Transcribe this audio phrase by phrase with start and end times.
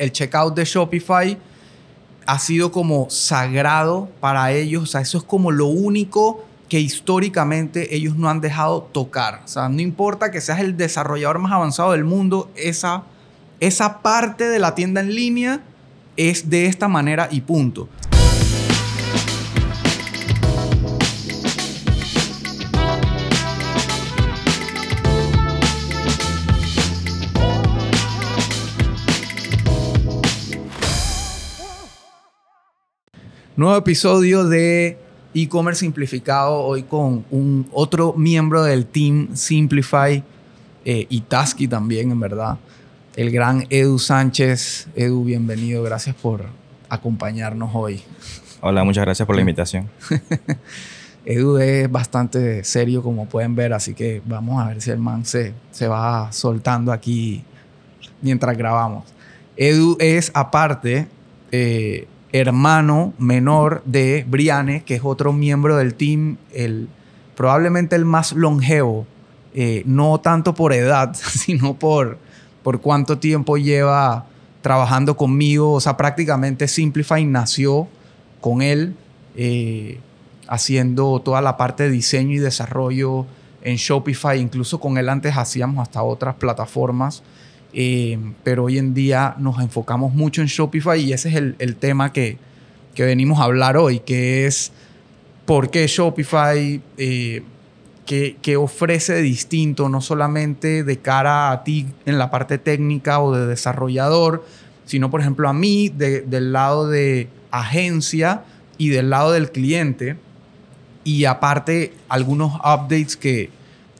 [0.00, 1.38] el checkout de Shopify
[2.26, 4.82] ha sido como sagrado para ellos.
[4.82, 9.42] O sea, eso es como lo único que históricamente ellos no han dejado tocar.
[9.44, 13.02] O sea, no importa que seas el desarrollador más avanzado del mundo, esa,
[13.60, 15.60] esa parte de la tienda en línea
[16.16, 17.88] es de esta manera y punto.
[33.60, 34.96] Nuevo episodio de
[35.34, 40.24] e-commerce simplificado hoy con un otro miembro del team Simplify
[40.86, 42.56] eh, y Tasky también, en verdad.
[43.16, 44.88] El gran Edu Sánchez.
[44.96, 45.82] Edu, bienvenido.
[45.82, 46.46] Gracias por
[46.88, 48.00] acompañarnos hoy.
[48.62, 49.90] Hola, muchas gracias por la invitación.
[51.26, 55.26] Edu es bastante serio, como pueden ver, así que vamos a ver si el man
[55.26, 57.44] se, se va soltando aquí
[58.22, 59.04] mientras grabamos.
[59.54, 61.08] Edu es aparte
[61.52, 66.88] eh, hermano menor de Briane, que es otro miembro del team, el,
[67.36, 69.06] probablemente el más longevo,
[69.54, 72.18] eh, no tanto por edad, sino por,
[72.62, 74.26] por cuánto tiempo lleva
[74.62, 75.72] trabajando conmigo.
[75.72, 77.88] O sea, prácticamente Simplify nació
[78.40, 78.94] con él,
[79.36, 80.00] eh,
[80.48, 83.26] haciendo toda la parte de diseño y desarrollo
[83.62, 84.40] en Shopify.
[84.40, 87.22] Incluso con él antes hacíamos hasta otras plataformas.
[87.72, 92.12] Eh, pero hoy en día nos enfocamos mucho en Shopify y ese es el, tema
[92.12, 92.38] que,
[92.96, 94.72] venimos a hablar hoy, que es
[95.46, 97.42] por qué Shopify, eh,
[98.04, 103.46] qué, ofrece distinto, no solamente de cara a ti en la parte técnica o de
[103.46, 104.44] desarrollador,
[104.84, 108.42] sino por ejemplo a mí del lado de agencia
[108.76, 110.16] y del lado del cliente.
[111.04, 113.50] Y aparte algunos updates que,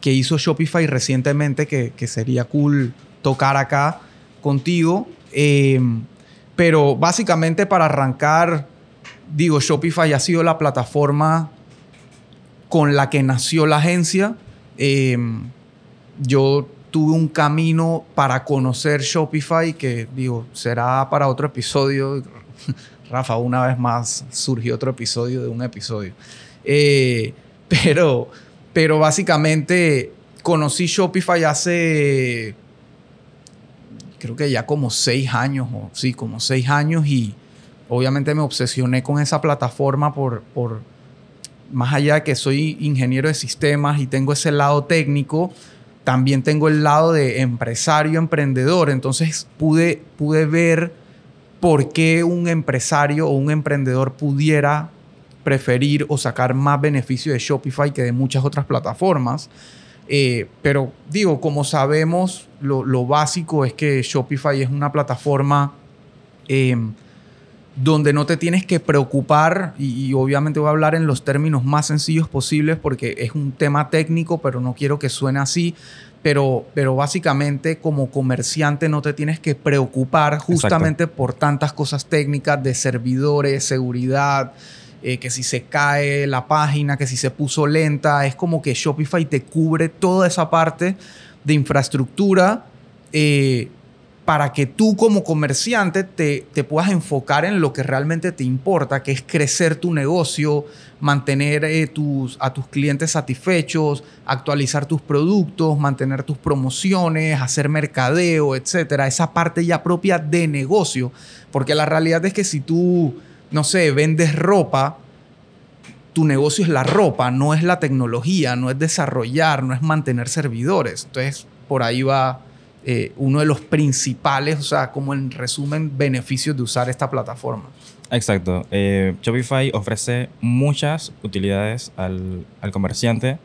[0.03, 4.01] hizo Shopify recientemente que, que sería cool tocar acá
[4.41, 5.09] contigo.
[5.33, 6.03] Em,
[6.57, 8.67] pero básicamente para arrancar,
[9.35, 11.51] digo, Shopify ha sido la plataforma
[12.69, 14.37] con la que nació la agencia.
[14.77, 15.51] Em,
[16.21, 22.23] yo tuve un camino para conocer Shopify que, digo, será para otro episodio.
[23.11, 26.13] Rafa, una vez más surgió otro episodio de un episodio.
[26.65, 27.33] Eh,
[27.69, 28.29] pero,
[28.73, 32.55] pero básicamente conocí Shopify hace
[34.21, 37.35] creo que ya como seis años, o sí, como seis años y
[37.89, 40.81] obviamente me obsesioné con esa plataforma por, por,
[41.73, 45.53] más allá de que soy ingeniero de sistemas y tengo ese lado técnico,
[46.05, 50.93] también tengo el lado de empresario, emprendedor, entonces pude, pude ver
[51.59, 54.91] por qué un empresario o un emprendedor pudiera
[55.45, 59.51] preferir o sacar más beneficio de Shopify que de muchas otras plataformas.
[60.13, 65.73] Eh, pero digo, como sabemos, lo, básico es que Shopify es una plataforma
[66.49, 66.77] eh,
[67.77, 71.87] donde no te tienes que preocupar, y, obviamente voy a hablar en los términos más
[71.87, 75.77] sencillos posibles porque es un tema técnico, pero no quiero que suene así.
[76.23, 82.63] Pero, pero básicamente como comerciante no te tienes que preocupar justamente por tantas cosas técnicas
[82.63, 84.53] de servidores, seguridad,
[85.03, 88.75] eh, que si se cae la página, que si se puso lenta, es como que
[88.75, 90.97] Shopify te cubre toda esa parte
[91.45, 92.67] de infraestructura
[93.13, 93.69] eh,
[94.25, 99.11] para que tú como comerciante te, puedas enfocar en lo que realmente te importa, que
[99.11, 100.67] es crecer tu negocio,
[101.01, 108.55] mantener eh, tus, a tus clientes satisfechos, actualizar tus productos, mantener tus promociones, hacer mercadeo,
[108.55, 109.09] etcétera.
[109.09, 111.11] Esa parte ya propia de negocio,
[111.51, 113.15] porque la realidad es que si tú
[113.51, 114.99] no sé, vendes ropa,
[116.13, 120.29] tu negocio es la ropa, no es la tecnología, no es desarrollar, no es mantener
[120.29, 121.05] servidores.
[121.05, 122.41] Entonces, por ahí va
[122.85, 127.65] eh, uno de los principales, o sea, como en resumen, beneficios de usar esta plataforma.
[128.11, 128.67] Exacto.
[128.71, 133.39] Eh, Shopify ofrece muchas utilidades al, al, comerciante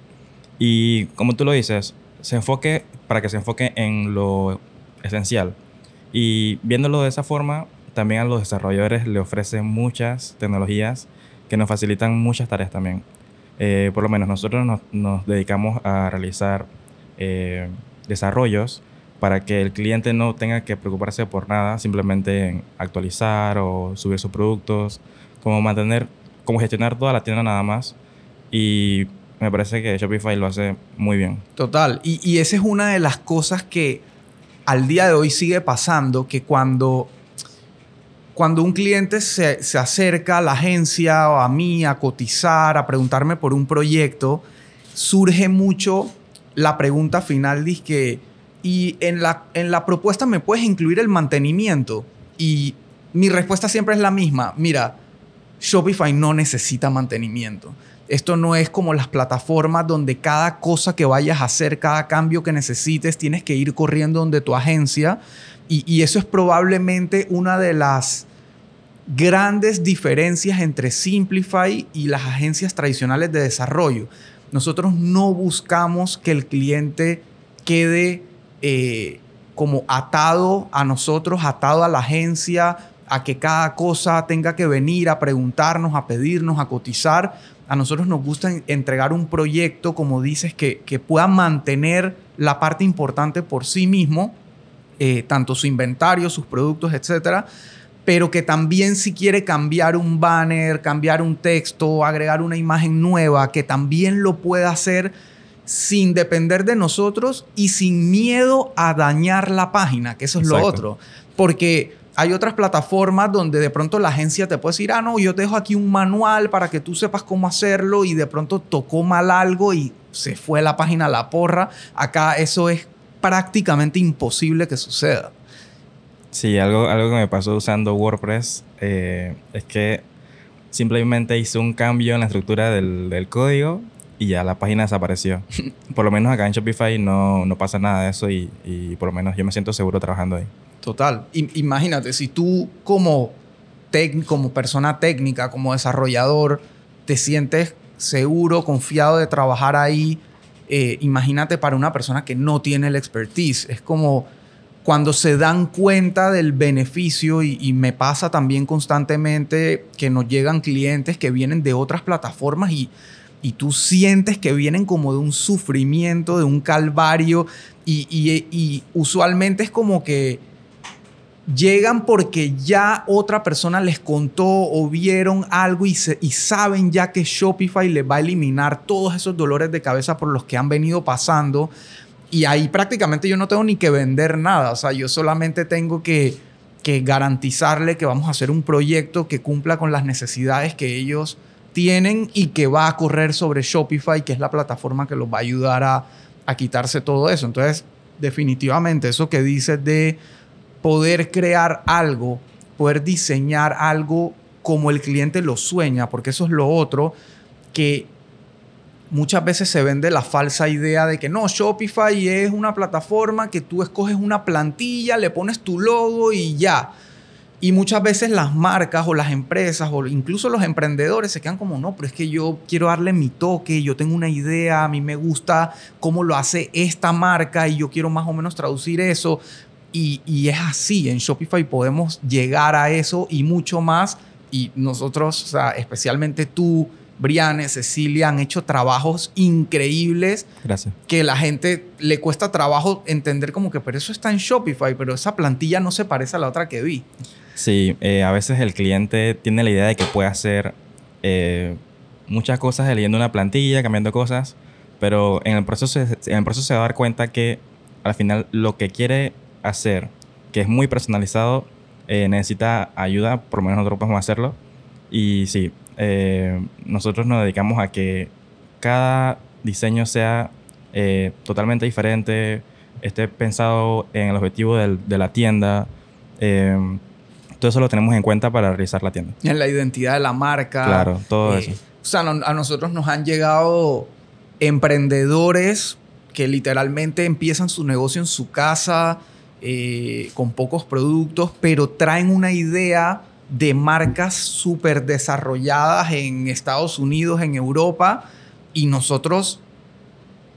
[0.58, 4.60] y, como tú lo dices, se enfoque para que se enfoque en lo
[5.04, 5.54] esencial.
[6.12, 11.08] Y viéndolo de esa forma, también a los desarrolladores le ofrecen muchas tecnologías
[11.50, 13.04] que nos facilitan muchas tareas también.
[13.58, 16.66] Eh, por lo menos nosotros nos, dedicamos a realizar
[17.18, 17.70] eh,
[18.08, 18.84] desarrollos
[19.20, 24.20] para que el cliente no tenga que preocuparse por nada, simplemente en actualizar o subir
[24.20, 25.00] sus productos,
[25.42, 26.08] como mantener,
[26.44, 27.96] como gestionar toda la tienda nada más.
[28.52, 29.08] Y
[29.40, 31.40] me parece que Shopify lo hace muy bien.
[31.56, 32.02] Total.
[32.04, 34.02] Y, y esa es una de las cosas que
[34.66, 37.08] al día de hoy sigue pasando, que cuando
[38.36, 43.38] cuando un cliente se, acerca a la agencia o a mí a cotizar, a preguntarme
[43.38, 44.44] por un proyecto,
[44.94, 46.12] surge mucho
[46.54, 48.20] la pregunta final, que
[48.62, 52.06] ¿y en la, en la propuesta me puedes incluir el mantenimiento?
[52.38, 52.76] Y
[53.14, 54.54] mi respuesta siempre es la misma.
[54.58, 54.98] Mira,
[55.62, 57.74] Shopify no necesita mantenimiento.
[58.10, 62.44] Esto no es como las plataformas donde cada cosa que vayas a hacer, cada cambio
[62.44, 65.22] que necesites, tienes que ir corriendo donde tu agencia.
[65.68, 68.28] Y, eso es probablemente una de las
[69.08, 74.08] grandes diferencias entre Simplify y las agencias tradicionales de desarrollo.
[74.52, 77.24] Nosotros no buscamos que el cliente
[77.66, 78.24] quede
[78.62, 79.20] eh,
[79.56, 82.78] como atado a nosotros, atado a la agencia,
[83.08, 87.40] a que cada cosa tenga que venir a preguntarnos, a pedirnos, a cotizar.
[87.68, 92.84] A nosotros nos gusta entregar un proyecto, como dices, que, que pueda mantener la parte
[92.84, 94.34] importante por sí mismo,
[95.00, 97.46] eh, tanto su inventario, sus productos, etcétera,
[98.06, 103.52] pero que también si quiere cambiar un banner, cambiar un texto, agregar una imagen nueva,
[103.52, 105.12] que también lo pueda hacer
[105.66, 110.64] sin depender de nosotros y sin miedo a dañar la página, que eso es lo
[110.64, 111.00] otro.
[111.36, 115.36] Porque hay otras plataformas donde de pronto la agencia te puede decir, ah, no, yo
[115.36, 119.04] te dejo aquí un manual para que tú sepas cómo hacerlo y de pronto tocó
[119.04, 121.70] mal algo y se fue la página a la porra.
[121.96, 122.88] Acá eso es
[123.26, 125.32] prácticamente imposible que suceda.
[126.30, 130.02] Sí, algo, algo que me pasó usando WordPress eh, es que
[130.70, 133.82] simplemente hice un cambio en la estructura del, del, código
[134.20, 135.42] y ya la página desapareció.
[135.96, 139.08] por lo menos acá en Shopify no, no pasa nada de eso y, y por
[139.08, 140.46] lo menos yo me siento seguro trabajando ahí.
[140.82, 141.26] Total.
[141.34, 143.32] imagínate, si tú como,
[144.28, 146.62] como persona técnica, como desarrollador,
[147.06, 150.20] te sientes seguro, confiado de trabajar ahí,
[150.70, 153.68] eh, imagínate para una persona que no tiene el expertise.
[153.70, 154.28] Es como
[154.84, 160.62] cuando se dan cuenta del beneficio y, y, me pasa también constantemente que nos llegan
[160.62, 162.90] clientes que vienen de otras plataformas y,
[163.42, 167.48] y tú sientes que vienen como de un sufrimiento, de un calvario
[167.84, 170.40] y, y usualmente es como que
[171.54, 177.88] llegan porque ya otra persona les contó o vieron algo y, saben ya que Shopify
[177.90, 181.70] les va a eliminar todos esos dolores de cabeza por los que han venido pasando.
[182.32, 184.72] Y ahí prácticamente yo no tengo ni que vender nada.
[184.72, 186.36] O sea, yo solamente tengo que,
[186.82, 191.38] que garantizarle que vamos a hacer un proyecto que cumpla con las necesidades que ellos
[191.74, 195.38] tienen y que va a correr sobre Shopify, que es la plataforma que los va
[195.38, 196.06] a ayudar a,
[196.46, 197.46] a quitarse todo eso.
[197.46, 197.86] Entonces,
[198.20, 200.18] definitivamente, eso que dices de
[200.86, 202.40] poder crear algo,
[202.78, 207.16] poder diseñar algo como el cliente lo sueña, porque eso es lo otro
[207.74, 208.06] que
[209.10, 213.62] muchas veces se vende la falsa idea de que no, Shopify es una plataforma que
[213.62, 216.92] tú escoges una plantilla, le pones tu logo y ya.
[217.62, 221.80] Y muchas veces las marcas o las empresas o incluso los emprendedores se quedan como,
[221.80, 225.02] no, pero es que yo quiero darle mi toque, yo tengo una idea, a mí
[225.02, 229.40] me gusta cómo lo hace esta marca y yo quiero más o menos traducir eso.
[229.98, 234.18] Y, es así, en Shopify podemos llegar a eso y mucho más.
[234.52, 240.48] Y nosotros, o sea, especialmente tú, Briane, Cecilia, han hecho trabajos increíbles.
[240.66, 240.94] Gracias.
[241.08, 245.14] Que la gente le cuesta trabajo entender como que, pero eso está en Shopify, pero
[245.14, 247.04] esa plantilla no se parece a la otra que vi.
[247.54, 250.74] Sí, eh, a veces el cliente tiene la idea de que puede hacer
[251.24, 251.78] eh,
[252.28, 254.58] muchas cosas leyendo una plantilla, cambiando cosas,
[255.00, 257.60] pero en el, proceso, en el proceso se va a dar cuenta que
[258.04, 259.32] al final lo que quiere
[259.70, 260.10] hacer,
[260.52, 261.66] que es muy personalizado,
[262.08, 264.54] eh, necesita ayuda, por lo menos nosotros podemos hacerlo.
[265.12, 268.30] Y sí, eh, nosotros nos dedicamos a que
[268.80, 270.52] cada diseño sea
[270.94, 272.62] eh, totalmente diferente,
[273.02, 275.88] esté pensado en el objetivo de la tienda.
[277.60, 279.34] todo eso lo tenemos en cuenta para realizar la tienda.
[279.44, 280.86] En la identidad de la marca.
[280.86, 281.72] Claro, todo eso.
[281.72, 284.08] O sea, a nosotros nos han llegado
[284.60, 285.98] emprendedores
[286.34, 289.20] que literalmente empiezan su negocio en su casa,
[289.62, 297.42] eh, con pocos productos, pero traen una idea de marcas súper desarrolladas en Estados Unidos,
[297.42, 298.26] en Europa,
[298.74, 299.60] y nosotros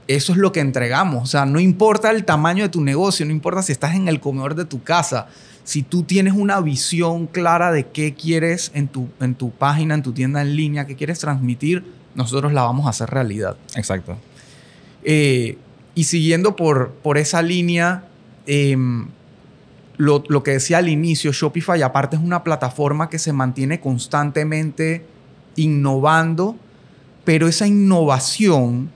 [0.09, 1.23] eso es lo que entregamos.
[1.23, 4.19] O sea, no importa el tamaño de tu negocio, no importa si estás en el
[4.19, 5.27] comedor de tu casa,
[5.63, 10.01] si tú tienes una visión clara de qué quieres en tu, en tu página, en
[10.01, 13.55] tu tienda en línea, qué quieres transmitir, nosotros la vamos a hacer realidad.
[13.75, 14.17] Exacto.
[15.03, 15.59] Eh,
[15.93, 18.08] y siguiendo por, por esa línea,
[18.51, 19.09] Em,
[19.97, 25.05] lo, que decía al inicio, Shopify aparte es una plataforma que se mantiene constantemente
[25.55, 26.55] innovando,
[27.25, 28.89] pero esa innovación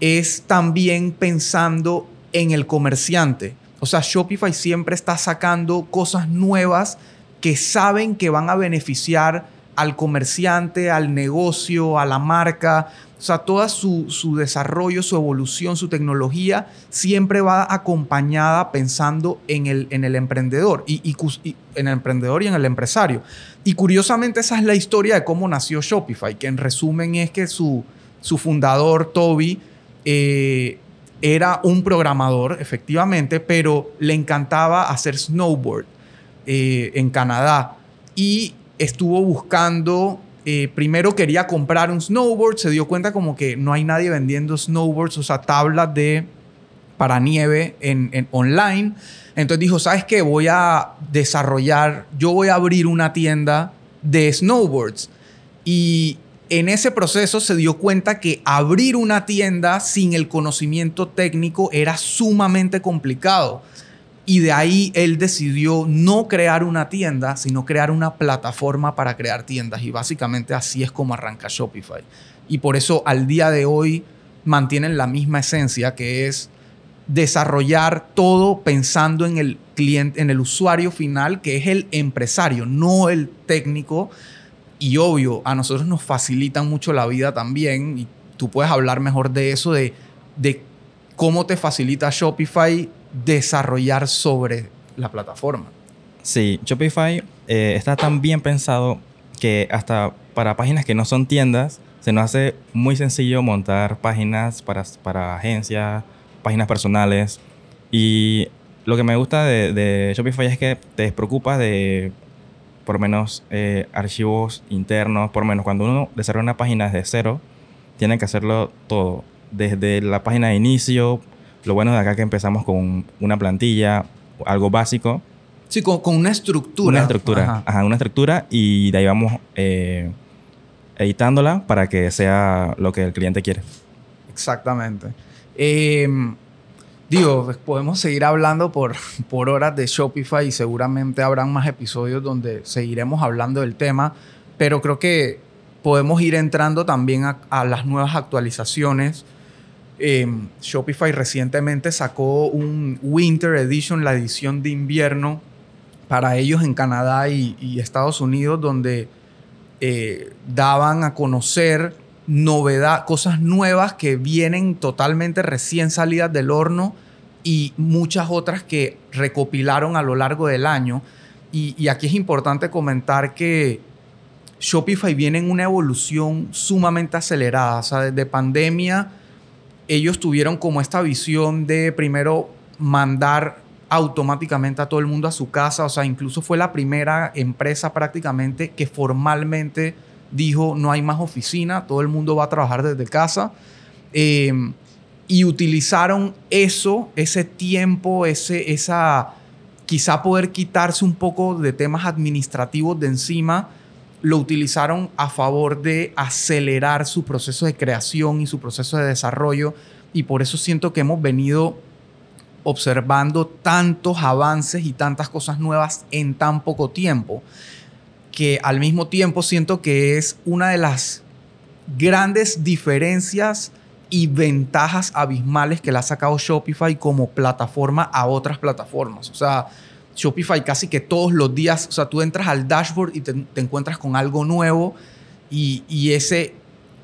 [0.00, 3.54] es también pensando en el comerciante.
[3.78, 6.96] O sea, Shopify siempre está sacando cosas nuevas
[7.42, 9.44] que saben que van a beneficiar
[9.76, 12.88] al comerciante, al negocio, a la marca.
[13.24, 19.66] O sea, todo su, su, desarrollo, su evolución, su tecnología, siempre va acompañada pensando en
[19.66, 23.22] el, en el emprendedor, y, y, en el emprendedor y en el empresario.
[23.64, 27.46] Y curiosamente esa es la historia de cómo nació Shopify, que en resumen es que
[27.46, 27.82] su,
[28.20, 29.58] su fundador, Toby,
[30.04, 30.76] eh,
[31.22, 35.86] era un programador, efectivamente, pero le encantaba hacer snowboard
[36.44, 37.78] eh, en Canadá.
[38.14, 43.72] Y estuvo buscando eh, primero quería comprar un snowboard, se dio cuenta como que no
[43.72, 46.24] hay nadie vendiendo snowboards, o sea, tablas de
[46.96, 48.92] para nieve en, online.
[49.36, 50.22] Entonces dijo, ¿sabes qué?
[50.22, 53.72] Voy a desarrollar, yo voy a abrir una tienda
[54.02, 55.10] de snowboards.
[55.64, 56.18] Y
[56.50, 61.96] en ese proceso se dio cuenta que abrir una tienda sin el conocimiento técnico era
[61.96, 63.62] sumamente complicado.
[64.26, 69.44] Y de ahí él decidió no crear una tienda, sino crear una plataforma para crear
[69.44, 69.82] tiendas.
[69.82, 72.02] Y básicamente así es como arranca Shopify.
[72.48, 74.04] Y por eso al día de hoy
[74.44, 76.48] mantienen la misma esencia, que es
[77.06, 83.10] desarrollar todo pensando en el cliente, en el usuario final, que es el empresario, no
[83.10, 84.10] el técnico.
[84.78, 87.98] Y obvio, a nosotros nos facilitan mucho la vida también.
[87.98, 88.06] Y
[88.38, 89.92] tú puedes hablar mejor de eso, de,
[90.36, 90.62] de
[91.14, 92.88] cómo te facilita Shopify
[93.24, 95.66] desarrollar sobre la plataforma.
[96.22, 98.98] Sí, Shopify eh, está tan bien pensado
[99.40, 104.62] que hasta para páginas que no son tiendas, se nos hace muy sencillo montar páginas
[104.62, 106.04] para, para agencias,
[106.42, 107.40] páginas personales.
[107.90, 108.48] Y
[108.84, 112.12] lo que me gusta de, Shopify es que te despreocupas de
[112.84, 117.40] por menos eh, archivos internos, por menos cuando uno desarrolla una página desde cero,
[117.96, 121.20] tiene que hacerlo todo, desde la página de inicio,
[121.64, 124.04] lo bueno de acá es que empezamos con una plantilla,
[124.44, 125.22] algo básico.
[125.68, 126.88] Sí, con, una estructura.
[126.88, 127.84] Una estructura, ajá.
[127.84, 130.10] una estructura y de ahí vamos eh,
[130.96, 133.62] editándola para que sea lo que el cliente quiere.
[134.30, 135.08] Exactamente.
[135.56, 136.36] Em,
[137.08, 138.94] digo, pues, podemos seguir hablando por,
[139.30, 144.14] por horas de Shopify y seguramente habrán más episodios donde seguiremos hablando del tema,
[144.58, 145.40] pero creo que
[145.82, 149.24] podemos ir entrando también a, a las nuevas actualizaciones
[149.98, 155.40] Em, Shopify recientemente sacó un Winter Edition, la edición de invierno
[156.08, 159.08] para ellos en Canadá y, Estados Unidos, donde
[159.80, 161.96] eh, daban a conocer
[162.26, 166.94] novedad, cosas nuevas que vienen totalmente recién salidas del horno
[167.44, 171.02] y muchas otras que recopilaron a lo largo del año.
[171.52, 173.80] Y, y aquí es importante comentar que
[174.58, 177.78] Shopify viene en una evolución sumamente acelerada.
[177.78, 179.10] O sea, desde pandemia
[179.88, 185.50] ellos tuvieron como esta visión de primero mandar automáticamente a todo el mundo a su
[185.50, 189.94] casa, o sea, incluso fue la primera empresa prácticamente que formalmente
[190.30, 193.52] dijo no hay más oficina, todo el mundo va a trabajar desde casa.
[194.12, 194.72] Em,
[195.26, 199.34] y utilizaron eso, ese tiempo, ese, esa,
[199.86, 203.68] quizá poder quitarse un poco de temas administrativos de encima
[204.24, 209.74] lo utilizaron a favor de acelerar su proceso de creación y su proceso de desarrollo.
[210.14, 211.76] Y por eso siento que hemos venido
[212.62, 217.42] observando tantos avances y tantas cosas nuevas en tan poco tiempo,
[218.32, 221.22] que al mismo tiempo siento que es una de las
[221.98, 223.72] grandes diferencias
[224.08, 229.28] y ventajas abismales que le ha sacado Shopify como plataforma a otras plataformas.
[229.28, 229.66] O sea,
[230.14, 233.98] Shopify casi que todos los días, o sea, tú entras al dashboard y te, encuentras
[233.98, 234.94] con algo nuevo
[235.50, 236.54] y, ese,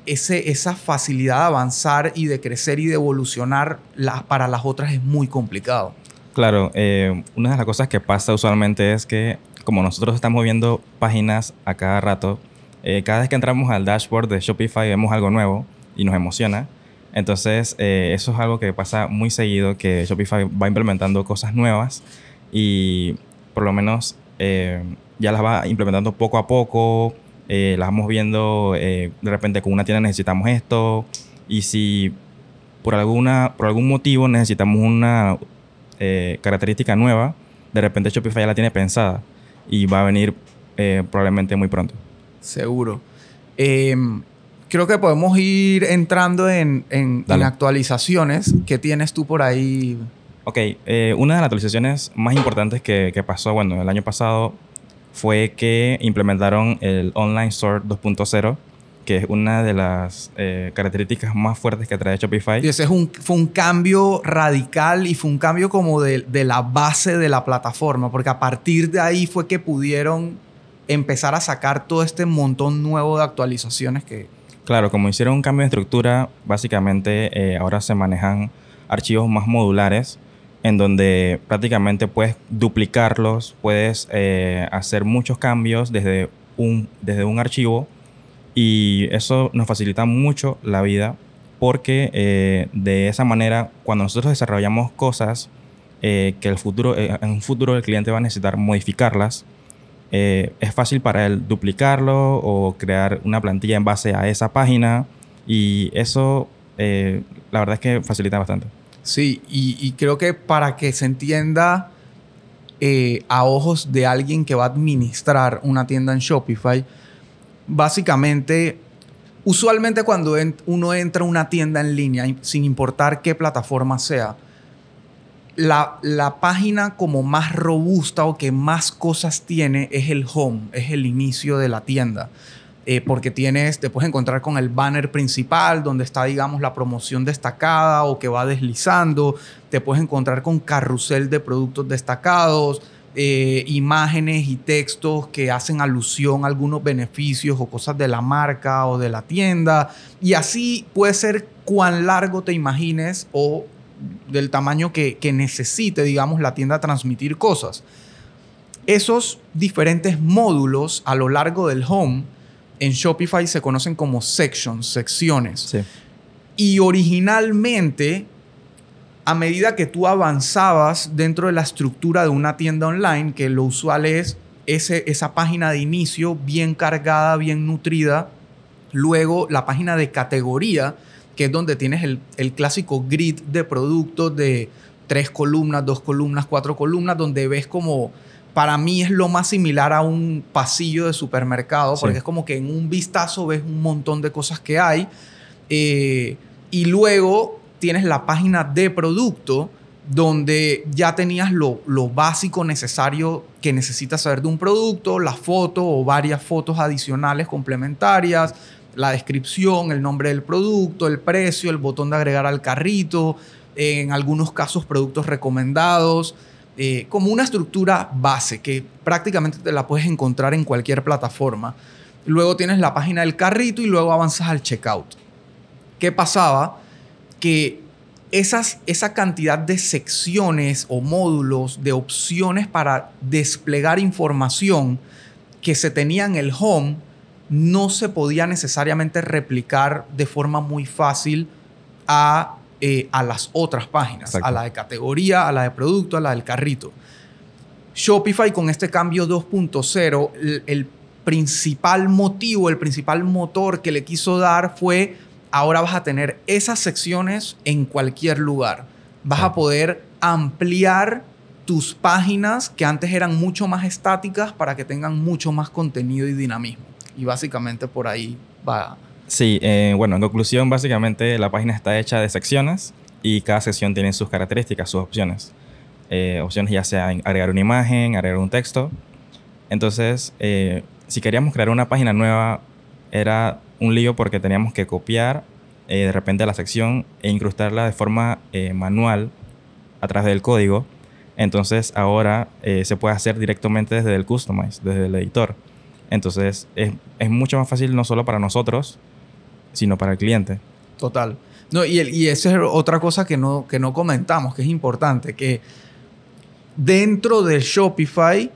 [0.05, 3.79] ese, esa facilidad de avanzar y de crecer y de evolucionar
[4.27, 5.93] para las otras es muy complicado.
[6.33, 10.81] Claro, eh, una de las cosas que pasa usualmente es que como nosotros estamos viendo
[10.99, 12.39] páginas a cada rato,
[12.83, 15.65] eh, cada vez que entramos al dashboard de Shopify vemos algo nuevo
[15.95, 16.67] y nos emociona.
[17.13, 22.03] Entonces, eh, eso es algo que pasa muy seguido, que Shopify va implementando cosas nuevas
[22.51, 23.15] y
[23.53, 24.83] por lo menos eh,
[25.19, 27.13] ya las va implementando poco a poco,
[27.47, 31.05] eh, las vamos viendo eh, de repente con una tienda necesitamos esto
[31.47, 32.13] y si
[32.81, 35.37] por, alguna, por algún motivo necesitamos una
[36.41, 37.35] característica nueva,
[37.73, 39.21] de repente Shopify ya la tiene pensada
[39.69, 40.33] y va a venir
[41.11, 41.93] probablemente muy pronto.
[42.39, 42.99] Seguro.
[43.55, 44.23] Em,
[44.67, 48.55] creo que podemos ir entrando en, en, en actualizaciones.
[48.65, 49.99] ¿Qué tienes tú por ahí?
[50.51, 54.53] Ok, eh, una de las actualizaciones más importantes que, que, pasó, bueno, el año pasado
[55.13, 58.57] fue que implementaron el Online Store 2.0,
[59.05, 62.65] que es una de las eh, características más fuertes que trae Shopify.
[62.65, 66.43] Y ese es un, fue un cambio radical y fue un cambio como de, de
[66.43, 70.37] la base de la plataforma, porque a partir de ahí fue que pudieron
[70.89, 74.27] empezar a sacar todo este montón nuevo de actualizaciones que,
[74.65, 78.51] Claro, como hicieron un cambio de estructura, básicamente eh, ahora se manejan
[78.89, 80.19] archivos más modulares
[80.63, 87.87] en donde prácticamente puedes duplicarlos, puedes eh, hacer muchos cambios desde un, desde un archivo
[88.53, 91.15] y eso nos facilita mucho la vida
[91.59, 95.49] porque eh, de esa manera cuando nosotros desarrollamos cosas
[96.01, 99.45] que el futuro, en un futuro el cliente va a necesitar modificarlas,
[100.11, 105.05] eh, es fácil para él duplicarlo o crear una plantilla en base a esa página
[105.47, 108.67] y eso eh, la verdad es que facilita bastante.
[109.03, 111.89] Sí, y, creo que para que se entienda
[112.79, 116.85] eh, a ojos de alguien que va a administrar una tienda en Shopify,
[117.67, 118.79] básicamente,
[119.43, 120.35] usualmente cuando
[120.67, 124.35] uno entra a una tienda en línea, sin importar qué plataforma sea,
[125.55, 131.05] la, página como más robusta o que más cosas tiene es el home, es el
[131.05, 132.29] inicio de la tienda.
[132.93, 137.23] Eh, porque tienes, te puedes encontrar con el banner principal donde está, digamos, la promoción
[137.23, 139.35] destacada o que va deslizando.
[139.69, 142.81] Te puedes encontrar con carrusel de productos destacados,
[143.15, 148.85] eh, imágenes y textos que hacen alusión a algunos beneficios o cosas de la marca
[148.87, 149.95] o de la tienda.
[150.19, 153.67] Y así puede ser cuán largo te imagines o
[154.27, 157.85] del tamaño que, necesite, digamos, la tienda transmitir cosas.
[158.85, 162.25] Esos diferentes módulos a lo largo del home
[162.81, 165.71] en Shopify se conocen como sections, secciones.
[166.57, 168.25] Y originalmente,
[169.23, 173.63] a medida que tú avanzabas dentro de la estructura de una tienda online, que lo
[173.65, 174.35] usual es
[174.65, 178.29] ese, esa página de inicio bien cargada, bien nutrida,
[178.91, 180.95] luego la página de categoría,
[181.35, 184.69] que es donde tienes el, clásico grid de productos de
[185.05, 188.11] tres columnas, dos columnas, cuatro columnas, donde ves como,
[188.53, 192.57] para mí es lo más similar a un pasillo de supermercado, porque es como que
[192.57, 195.07] en un vistazo ves un montón de cosas que hay.
[195.69, 196.37] Eh,
[196.69, 199.69] y luego tienes la página de producto,
[200.09, 205.87] donde ya tenías lo, lo, básico necesario que necesitas saber de un producto, la foto
[205.87, 208.53] o varias fotos adicionales complementarias,
[208.95, 213.37] la descripción, el nombre del producto, el precio, el botón de agregar al carrito,
[213.75, 216.35] en algunos casos productos recomendados,
[216.83, 221.75] eh, como una estructura base que prácticamente te la puedes encontrar en cualquier plataforma.
[222.25, 225.05] Luego tienes la página del carrito y luego avanzas al checkout.
[225.99, 226.79] ¿Qué pasaba?
[227.39, 227.83] Que
[228.31, 234.97] esas, esa cantidad de secciones o módulos, de opciones para desplegar información
[235.61, 236.95] que se tenía en el home,
[237.47, 241.47] no se podía necesariamente replicar de forma muy fácil
[242.07, 246.19] a, eh, a las otras páginas, a la de categoría, a la de producto, a
[246.19, 246.91] la del carrito.
[247.93, 250.87] Shopify con este cambio 2.0, el, el
[251.23, 255.17] principal motivo, el principal motor que le quiso dar fue,
[255.51, 258.85] ahora vas a tener esas secciones en cualquier lugar.
[259.23, 261.23] Vas a poder ampliar
[261.65, 266.33] tus páginas que antes eran mucho más estáticas para que tengan mucho más contenido y
[266.33, 266.85] dinamismo.
[267.17, 268.97] Y básicamente por ahí va.
[269.31, 273.93] Sí, eh, bueno, en conclusión, básicamente la página está hecha de secciones y cada sección
[273.93, 275.53] tiene sus características, sus opciones.
[276.09, 278.91] Eh, opciones ya sea agregar una imagen, agregar un texto.
[279.69, 282.59] Entonces, eh, si queríamos crear una página nueva,
[283.13, 285.43] era un lío porque teníamos que copiar
[285.87, 288.39] de repente la sección e incrustarla de forma
[288.73, 289.29] manual
[290.01, 290.85] a través del código.
[291.37, 292.49] Entonces, ahora
[292.83, 295.55] se puede hacer directamente desde el Customize, desde el editor.
[296.09, 296.91] Entonces es,
[297.29, 298.99] mucho más fácil no solo para nosotros,
[299.73, 300.59] sino para el cliente.
[300.97, 301.37] Total.
[301.71, 305.33] No, y, y esa es otra cosa que no, que no comentamos, que es importante,
[305.33, 305.61] que
[306.75, 308.51] dentro del Shopify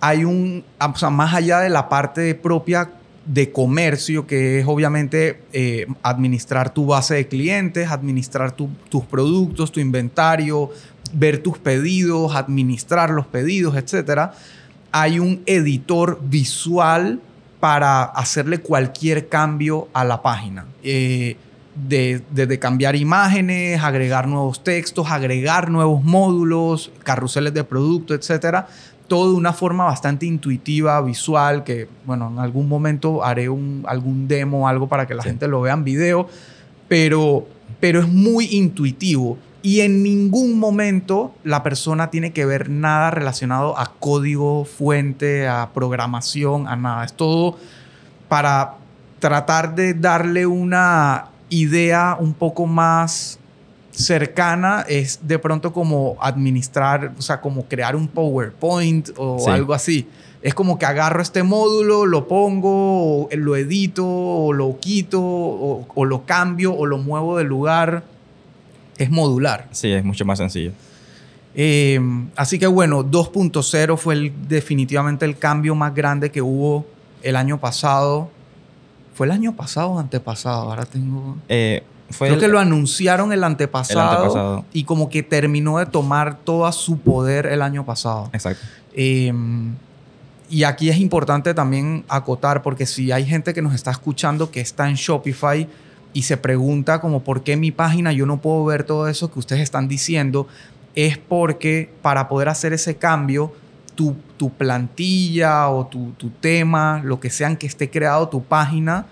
[0.00, 2.90] hay un, o sea, más allá de la parte propia
[3.24, 9.80] de comercio, que es obviamente eh, administrar tu base de clientes, administrar tus productos, tu
[9.80, 10.70] inventario,
[11.14, 14.34] ver tus pedidos, administrar los pedidos, etcétera
[14.96, 17.20] hay un editor visual
[17.64, 20.66] para hacerle cualquier cambio a la página.
[20.82, 21.38] Eh,
[21.74, 28.68] desde cambiar imágenes, agregar nuevos textos, agregar nuevos módulos, carruseles de producto, etcétera.
[29.08, 34.28] Todo de una forma bastante intuitiva, visual, que, bueno, en algún momento haré un, algún
[34.28, 36.28] demo, algo para que la gente lo vea en video,
[36.86, 37.46] pero,
[37.80, 43.78] pero es muy intuitivo y en ningún momento la persona tiene que ver nada relacionado
[43.78, 47.02] a código fuente, a programación, a nada.
[47.06, 47.56] Es todo
[48.28, 48.74] para
[49.20, 53.38] tratar de darle una idea un poco más
[53.90, 60.06] cercana es de pronto como administrar, o sea, como crear un PowerPoint o algo así.
[60.42, 65.86] Es como que agarro este módulo, lo pongo, o lo edito, o lo quito, o,
[65.94, 68.04] o lo cambio, o lo muevo de lugar.
[68.98, 69.68] Es modular.
[69.72, 70.72] Sí, es mucho más sencillo.
[71.56, 72.00] Eh,
[72.36, 76.86] así que bueno, 2.0 fue el- definitivamente el cambio más grande que hubo
[77.22, 78.30] el año pasado.
[79.14, 80.62] ¿Fue el año pasado o antepasado?
[80.70, 81.36] Ahora tengo...
[81.48, 84.64] Eh, fue Creo el- que lo anunciaron el antepasado, El antepasado.
[84.72, 88.30] y como que terminó de tomar todo su poder el año pasado.
[88.32, 88.64] Exacto.
[88.94, 89.32] Eh,
[90.50, 94.60] y aquí es importante también acotar, porque si hay gente que nos está escuchando que
[94.60, 95.66] está en Shopify
[96.14, 99.40] y se pregunta como por qué mi página yo no puedo ver todo eso que
[99.40, 100.46] ustedes están diciendo,
[100.94, 103.52] es porque para poder hacer ese cambio,
[103.96, 109.06] tu, tu plantilla o tu, tu tema, lo que sean que esté creado tu página,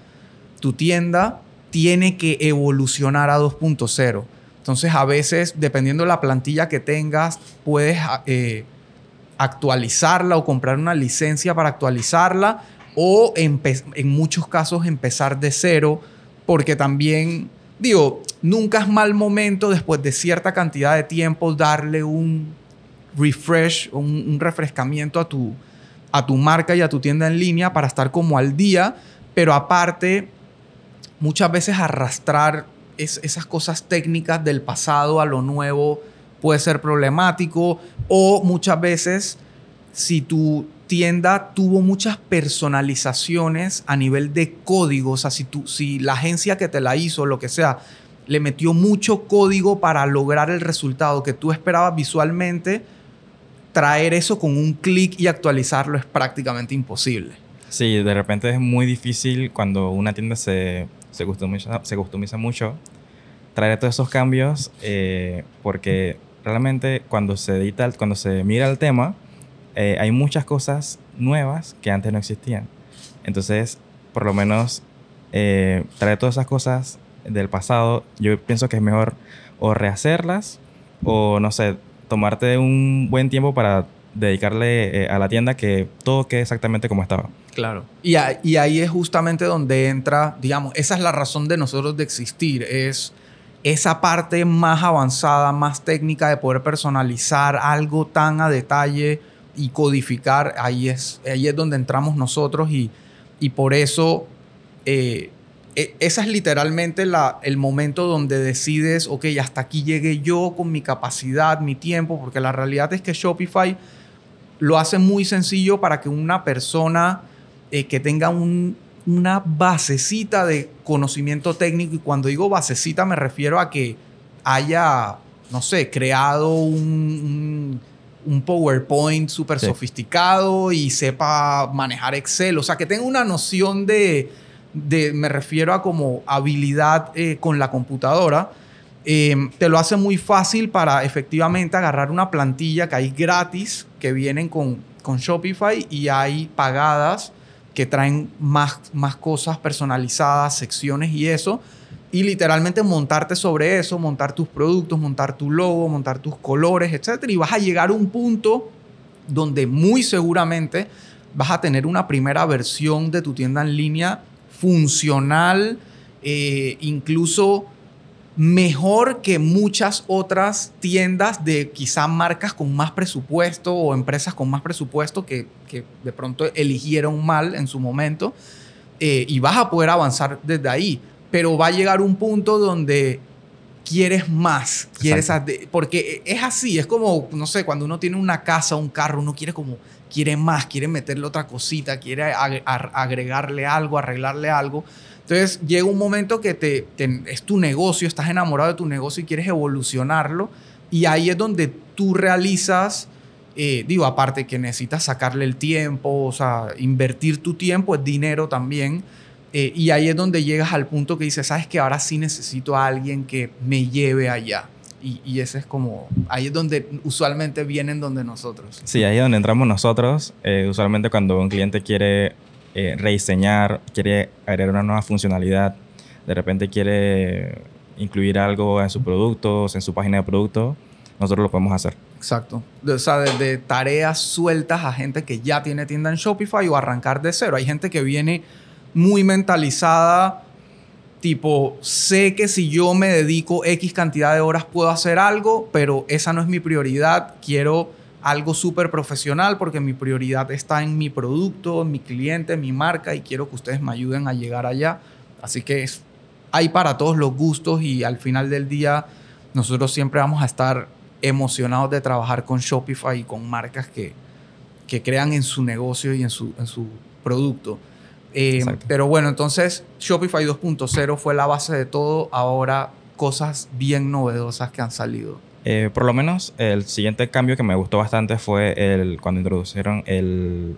[0.61, 4.25] tu tienda, tiene que evolucionar a 2.0.
[4.59, 8.65] Entonces, a veces, dependiendo de la plantilla que tengas, puedes eh,
[9.39, 12.63] actualizarla o comprar una licencia para actualizarla
[12.95, 16.01] o en muchos casos empezar de cero
[16.47, 22.49] porque también, digo, nunca es mal momento después de cierta cantidad de tiempo darle un
[23.17, 25.53] refresh, un, un refrescamiento a tu,
[26.11, 28.97] a tu marca y a tu tienda en línea para estar como al día,
[29.35, 30.29] pero aparte,
[31.21, 32.67] muchas veces arrastrar
[32.99, 36.01] es- esas cosas técnicas del pasado a lo nuevo
[36.41, 39.39] puede ser problemático o muchas veces
[39.93, 45.99] si tu tienda tuvo muchas personalizaciones a nivel de código, o sea, si, tú, si
[45.99, 47.79] la agencia que te la hizo, lo que sea,
[48.27, 52.83] le metió mucho código para lograr el resultado que tú esperabas visualmente,
[53.73, 57.33] traer eso con un clic y actualizarlo es prácticamente imposible.
[57.71, 62.75] Sí, de repente es muy difícil cuando una tienda se, se, customiza, se customiza mucho
[63.55, 69.15] traer todos esos cambios eh, porque realmente cuando se edita, cuando se mira el tema,
[69.75, 72.69] eh, hay muchas cosas nuevas que antes no existían.
[73.25, 73.79] Entonces,
[74.13, 74.83] por lo menos,
[75.33, 79.15] eh, traer todas esas cosas del pasado, yo pienso que es mejor
[79.61, 80.59] o rehacerlas
[81.05, 81.77] o, no sé,
[82.09, 87.03] tomarte un buen tiempo para dedicarle eh, a la tienda que todo quede exactamente como
[87.03, 87.31] estaba.
[87.55, 87.85] Claro.
[88.03, 91.97] Y, a- y ahí es justamente donde entra, digamos, esa es la razón de nosotros
[91.97, 93.13] de existir, es
[93.63, 99.21] esa parte más avanzada, más técnica de poder personalizar algo tan a detalle
[99.57, 102.91] y codificar, ahí es, ahí es donde entramos nosotros y,
[103.41, 104.27] y por eso
[104.87, 105.31] eh,
[105.77, 110.71] e- esa es literalmente la, el momento donde decides, ok, hasta aquí llegué yo con
[110.73, 113.77] mi capacidad, mi tiempo, porque la realidad es que Shopify
[114.59, 117.23] lo hace muy sencillo para que una persona
[117.71, 123.59] eh, que tenga un- una basecita de conocimiento técnico, y cuando digo basecita me refiero
[123.59, 123.97] a que
[124.45, 125.17] haya,
[125.51, 127.81] no sé, creado un-
[128.27, 129.67] un PowerPoint súper Sí.
[129.67, 134.33] sofisticado y sepa manejar Excel, o sea, que tenga una noción de,
[134.73, 138.51] de me refiero a como habilidad eh, con la computadora.
[139.05, 144.13] Eh, te lo hace muy fácil para efectivamente agarrar una plantilla que hay gratis, que
[144.13, 147.33] vienen con, con Shopify y hay pagadas
[147.75, 151.61] que traen más, más cosas personalizadas, secciones y eso.
[152.13, 157.25] Y literalmente montarte sobre eso, montar tus productos, montar tu logo, montar tus colores, etc.
[157.29, 158.71] Y vas a llegar a un punto
[159.27, 160.87] donde muy seguramente
[161.35, 164.23] vas a tener una primera versión de tu tienda en línea
[164.61, 165.79] funcional,
[166.23, 167.67] eh, incluso
[168.37, 174.63] mejor que muchas otras tiendas de quizá marcas con más presupuesto o empresas con más
[174.63, 178.33] presupuesto que, que de pronto eligieron mal en su momento
[179.01, 181.01] eh, y vas a poder avanzar desde ahí,
[181.33, 183.19] pero va a llegar un punto donde
[183.85, 185.29] quieres más, quieres
[185.71, 189.35] porque es así, es como, no sé, cuando uno tiene una casa, un carro, uno
[189.35, 189.77] quiere como,
[190.13, 194.85] quiere más, quiere meterle otra cosita, quiere ag- ag- agregarle algo, arreglarle algo.
[195.23, 199.23] Entonces llega un momento que te, te- es tu negocio, estás enamorado de tu negocio
[199.23, 200.51] y quieres evolucionarlo.
[200.91, 203.09] Y ahí es donde tú realizas,
[203.57, 208.49] eh, digo, aparte que necesitas sacarle el tiempo, o sea, invertir tu tiempo es dinero
[208.49, 209.03] también.
[209.53, 212.77] Eh, y ahí es donde llegas al punto que dices, sabes que ahora sí necesito
[212.77, 214.69] a alguien que me lleve allá.
[215.03, 218.81] Y, y ese es como, ahí es donde usualmente vienen donde nosotros.
[218.85, 220.33] Sí, ahí es donde entramos nosotros.
[220.45, 222.35] Eh, usualmente cuando un cliente quiere
[222.75, 225.75] eh, rediseñar, quiere agregar una nueva funcionalidad,
[226.27, 227.59] de repente quiere
[227.99, 230.77] incluir algo en sus productos, en su página de producto,
[231.21, 231.95] nosotros lo podemos hacer.
[232.17, 232.63] Exacto.
[232.87, 237.21] O sea, desde tareas sueltas a gente que ya tiene tienda en Shopify o arrancar
[237.21, 237.57] de cero.
[237.57, 238.43] Hay gente que viene
[238.95, 240.43] muy mentalizada,
[241.21, 246.05] tipo, sé que si yo me dedico X cantidad de horas puedo hacer algo, pero
[246.09, 247.37] esa no es mi prioridad.
[247.45, 252.61] Quiero algo súper profesional porque mi prioridad está en mi producto, en mi cliente, en
[252.61, 255.01] mi marca y quiero que ustedes me ayuden a llegar allá.
[255.41, 256.03] Así que es,
[256.53, 259.07] hay para todos los gustos y al final del día
[259.55, 260.89] nosotros siempre vamos a estar
[261.21, 264.13] emocionados de trabajar con Shopify y con marcas que,
[264.87, 266.87] que crean en su negocio y en su, en su
[267.23, 267.79] producto.
[268.35, 272.29] Eh, pero bueno, entonces Shopify 2.0 fue la base de todo.
[272.33, 275.39] Ahora cosas bien novedosas que han salido.
[275.65, 280.03] Eh, por lo menos el siguiente cambio que me gustó bastante fue el, cuando introdujeron
[280.07, 280.77] el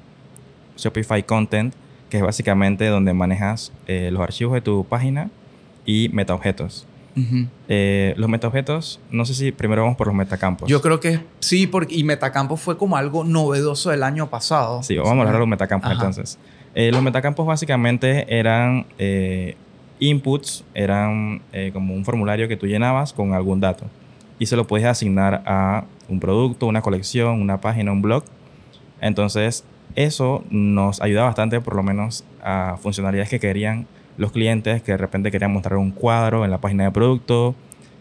[0.77, 1.75] Shopify Content,
[2.11, 5.31] que es básicamente donde manejas eh, los archivos de tu página
[5.87, 6.87] y metaobjetos.
[7.69, 10.69] Eh, los metaobjetos, no sé si primero vamos por los metacampos.
[10.69, 14.83] Yo creo que sí, porque, y metacampos fue como algo novedoso del año pasado.
[14.83, 16.39] Sí, vamos a hablar de los metacampos entonces.
[16.75, 18.87] Los metacampos básicamente eran
[20.01, 23.85] inputs, eran como un formulario que tú llenabas con algún dato
[24.39, 28.25] y se lo puedes asignar a un producto, una colección, una página, un blog.
[29.01, 34.93] Entonces, eso nos ayuda bastante, por lo menos, a funcionalidades que querían los clientes, que
[34.93, 37.55] de repente querían mostrar un cuadro en la página de producto,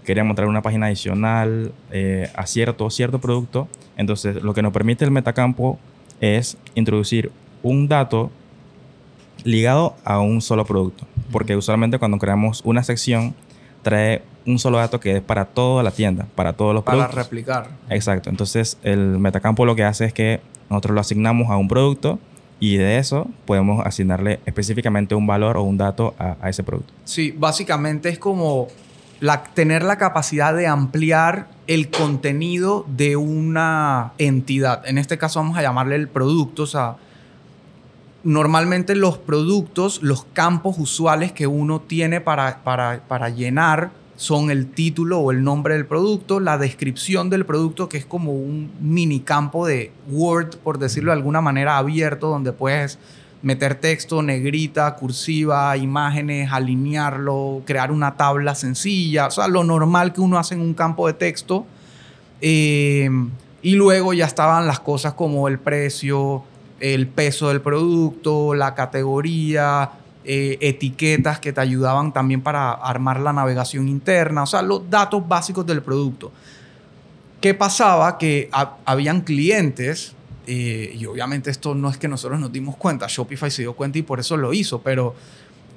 [0.05, 3.67] querían mostrar una página adicional eh, a cierto, cierto producto.
[3.95, 5.79] Entonces, lo que nos permite el metacampo
[6.19, 7.31] es introducir
[7.61, 8.31] un dato
[9.43, 11.05] ligado a un solo producto.
[11.31, 13.33] Porque usualmente cuando creamos una sección,
[13.81, 17.09] trae un solo dato que es para toda la tienda, para todos los productos.
[17.09, 17.69] Para replicar.
[17.89, 18.29] Exacto.
[18.29, 22.19] Entonces, el metacampo lo que hace es que nosotros lo asignamos a un producto
[22.59, 26.93] y de eso podemos asignarle específicamente un valor o un dato a, ese producto.
[27.03, 28.67] Sí, básicamente es como
[29.19, 34.87] la, tener la capacidad de ampliar el contenido de una entidad.
[34.87, 36.95] En este caso vamos a llamarle el producto, o sea,
[38.23, 44.67] normalmente los productos, los campos usuales que uno tiene para, para, para llenar son el
[44.71, 49.19] título o el nombre del producto, la descripción del producto, que es como un mini
[49.19, 52.99] campo de Word, por decirlo de alguna manera, abierto, donde puedes
[53.41, 60.21] meter texto, negrita, cursiva, imágenes, alinearlo, crear una tabla sencilla, o sea, lo normal que
[60.21, 61.65] uno hace en un campo de texto.
[62.39, 63.09] Eh,
[63.61, 66.43] y luego ya estaban las cosas como el precio,
[66.83, 69.91] el peso del producto, la categoría,
[70.25, 75.25] eh, etiquetas que te ayudaban también para armar la navegación interna, o sea, los datos
[75.25, 76.33] básicos del producto.
[77.39, 78.17] ¿Qué pasaba?
[78.17, 78.49] Que
[78.83, 80.13] habían clientes,
[80.45, 83.97] eh, y obviamente esto no es que nosotros nos dimos cuenta, Shopify se dio cuenta
[83.99, 85.15] y por eso lo hizo, pero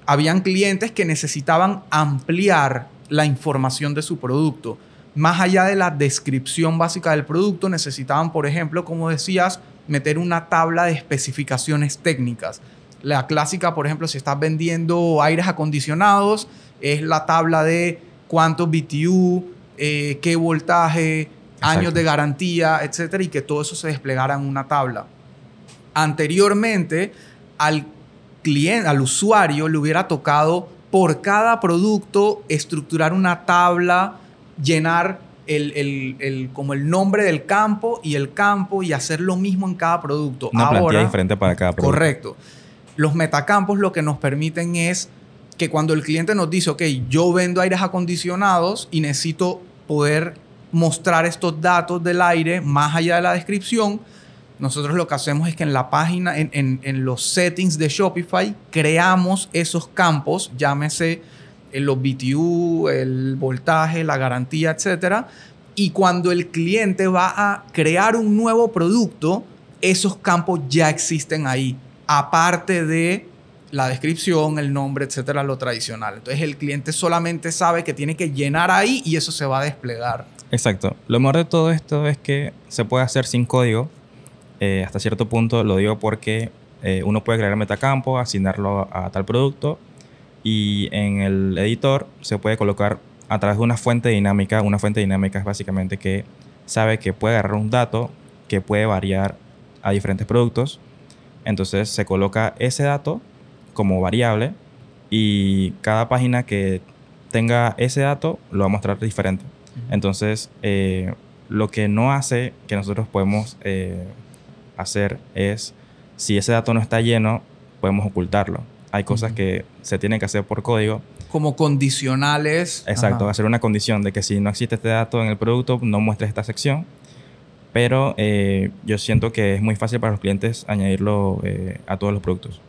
[0.06, 4.76] habían clientes que necesitaban ampliar la información de su producto.
[5.14, 10.48] Más allá de la descripción básica del producto, necesitaban, por ejemplo, como decías, meter una
[10.48, 12.60] tabla de especificaciones técnicas.
[13.02, 16.48] La clásica, por ejemplo, si estás vendiendo aires acondicionados,
[16.80, 19.44] es la tabla de cuántos BTU,
[19.78, 21.28] eh, qué voltaje,
[21.60, 25.06] años de garantía, etcétera, y que todo eso se desplegara en una tabla.
[25.94, 27.12] Anteriormente,
[27.58, 27.86] al
[28.42, 34.18] cliente, al usuario le hubiera tocado por cada producto estructurar una tabla,
[34.62, 39.74] llenar el, como el nombre del campo y el campo y hacer lo mismo en
[39.74, 40.50] cada producto.
[40.52, 41.92] Una plantilla diferente para cada producto.
[41.92, 42.36] Correcto.
[42.96, 45.08] Los metacampos lo que nos permiten es
[45.58, 50.34] que cuando el cliente nos dice, ok, yo vendo aires acondicionados y necesito poder
[50.72, 54.00] mostrar estos datos del aire más allá de la descripción,
[54.58, 58.54] nosotros lo que hacemos es que en la página, en, en los settings de Shopify,
[58.70, 61.22] creamos esos campos, llámese
[61.84, 65.26] los BTU, el voltaje, la garantía, etc.
[65.74, 69.44] Y cuando el cliente va a crear un nuevo producto,
[69.82, 73.26] esos campos ya existen ahí, aparte de
[73.70, 76.14] la descripción, el nombre, etcétera, lo tradicional.
[76.16, 79.64] Entonces el cliente solamente sabe que tiene que llenar ahí y eso se va a
[79.64, 80.24] desplegar.
[80.50, 80.96] Exacto.
[81.08, 83.90] Lo mejor de todo esto es que se puede hacer sin código.
[84.60, 86.50] Eh, hasta cierto punto lo digo porque
[86.82, 89.78] eh, uno puede crear metacampo, asignarlo a tal producto
[90.46, 94.62] y en el editor se puede colocar a través de una fuente dinámica.
[94.62, 96.24] Una fuente dinámica es básicamente que
[96.66, 98.12] sabe que puede agarrar un dato
[98.46, 99.34] que puede variar
[99.82, 100.78] a diferentes productos.
[101.44, 103.20] Entonces se coloca ese dato
[103.74, 104.52] como variable
[105.10, 106.80] y cada página que
[107.32, 109.44] tenga ese dato lo va a mostrar diferente.
[109.90, 111.12] Entonces, eh,
[111.48, 114.06] lo que no hace que nosotros podemos eh,
[114.76, 115.74] hacer es,
[116.14, 117.42] si ese dato no está lleno,
[117.80, 118.75] podemos ocultarlo.
[118.92, 121.02] Hay cosas que se tienen que hacer por código.
[121.30, 122.84] Como condicionales.
[122.86, 126.00] Exacto, hacer una condición de que si no existe este dato en el producto, no
[126.00, 126.86] muestres esta sección.
[127.72, 132.12] Pero eh, yo siento que es muy fácil para los clientes añadirlo eh, a todos
[132.12, 132.60] los productos.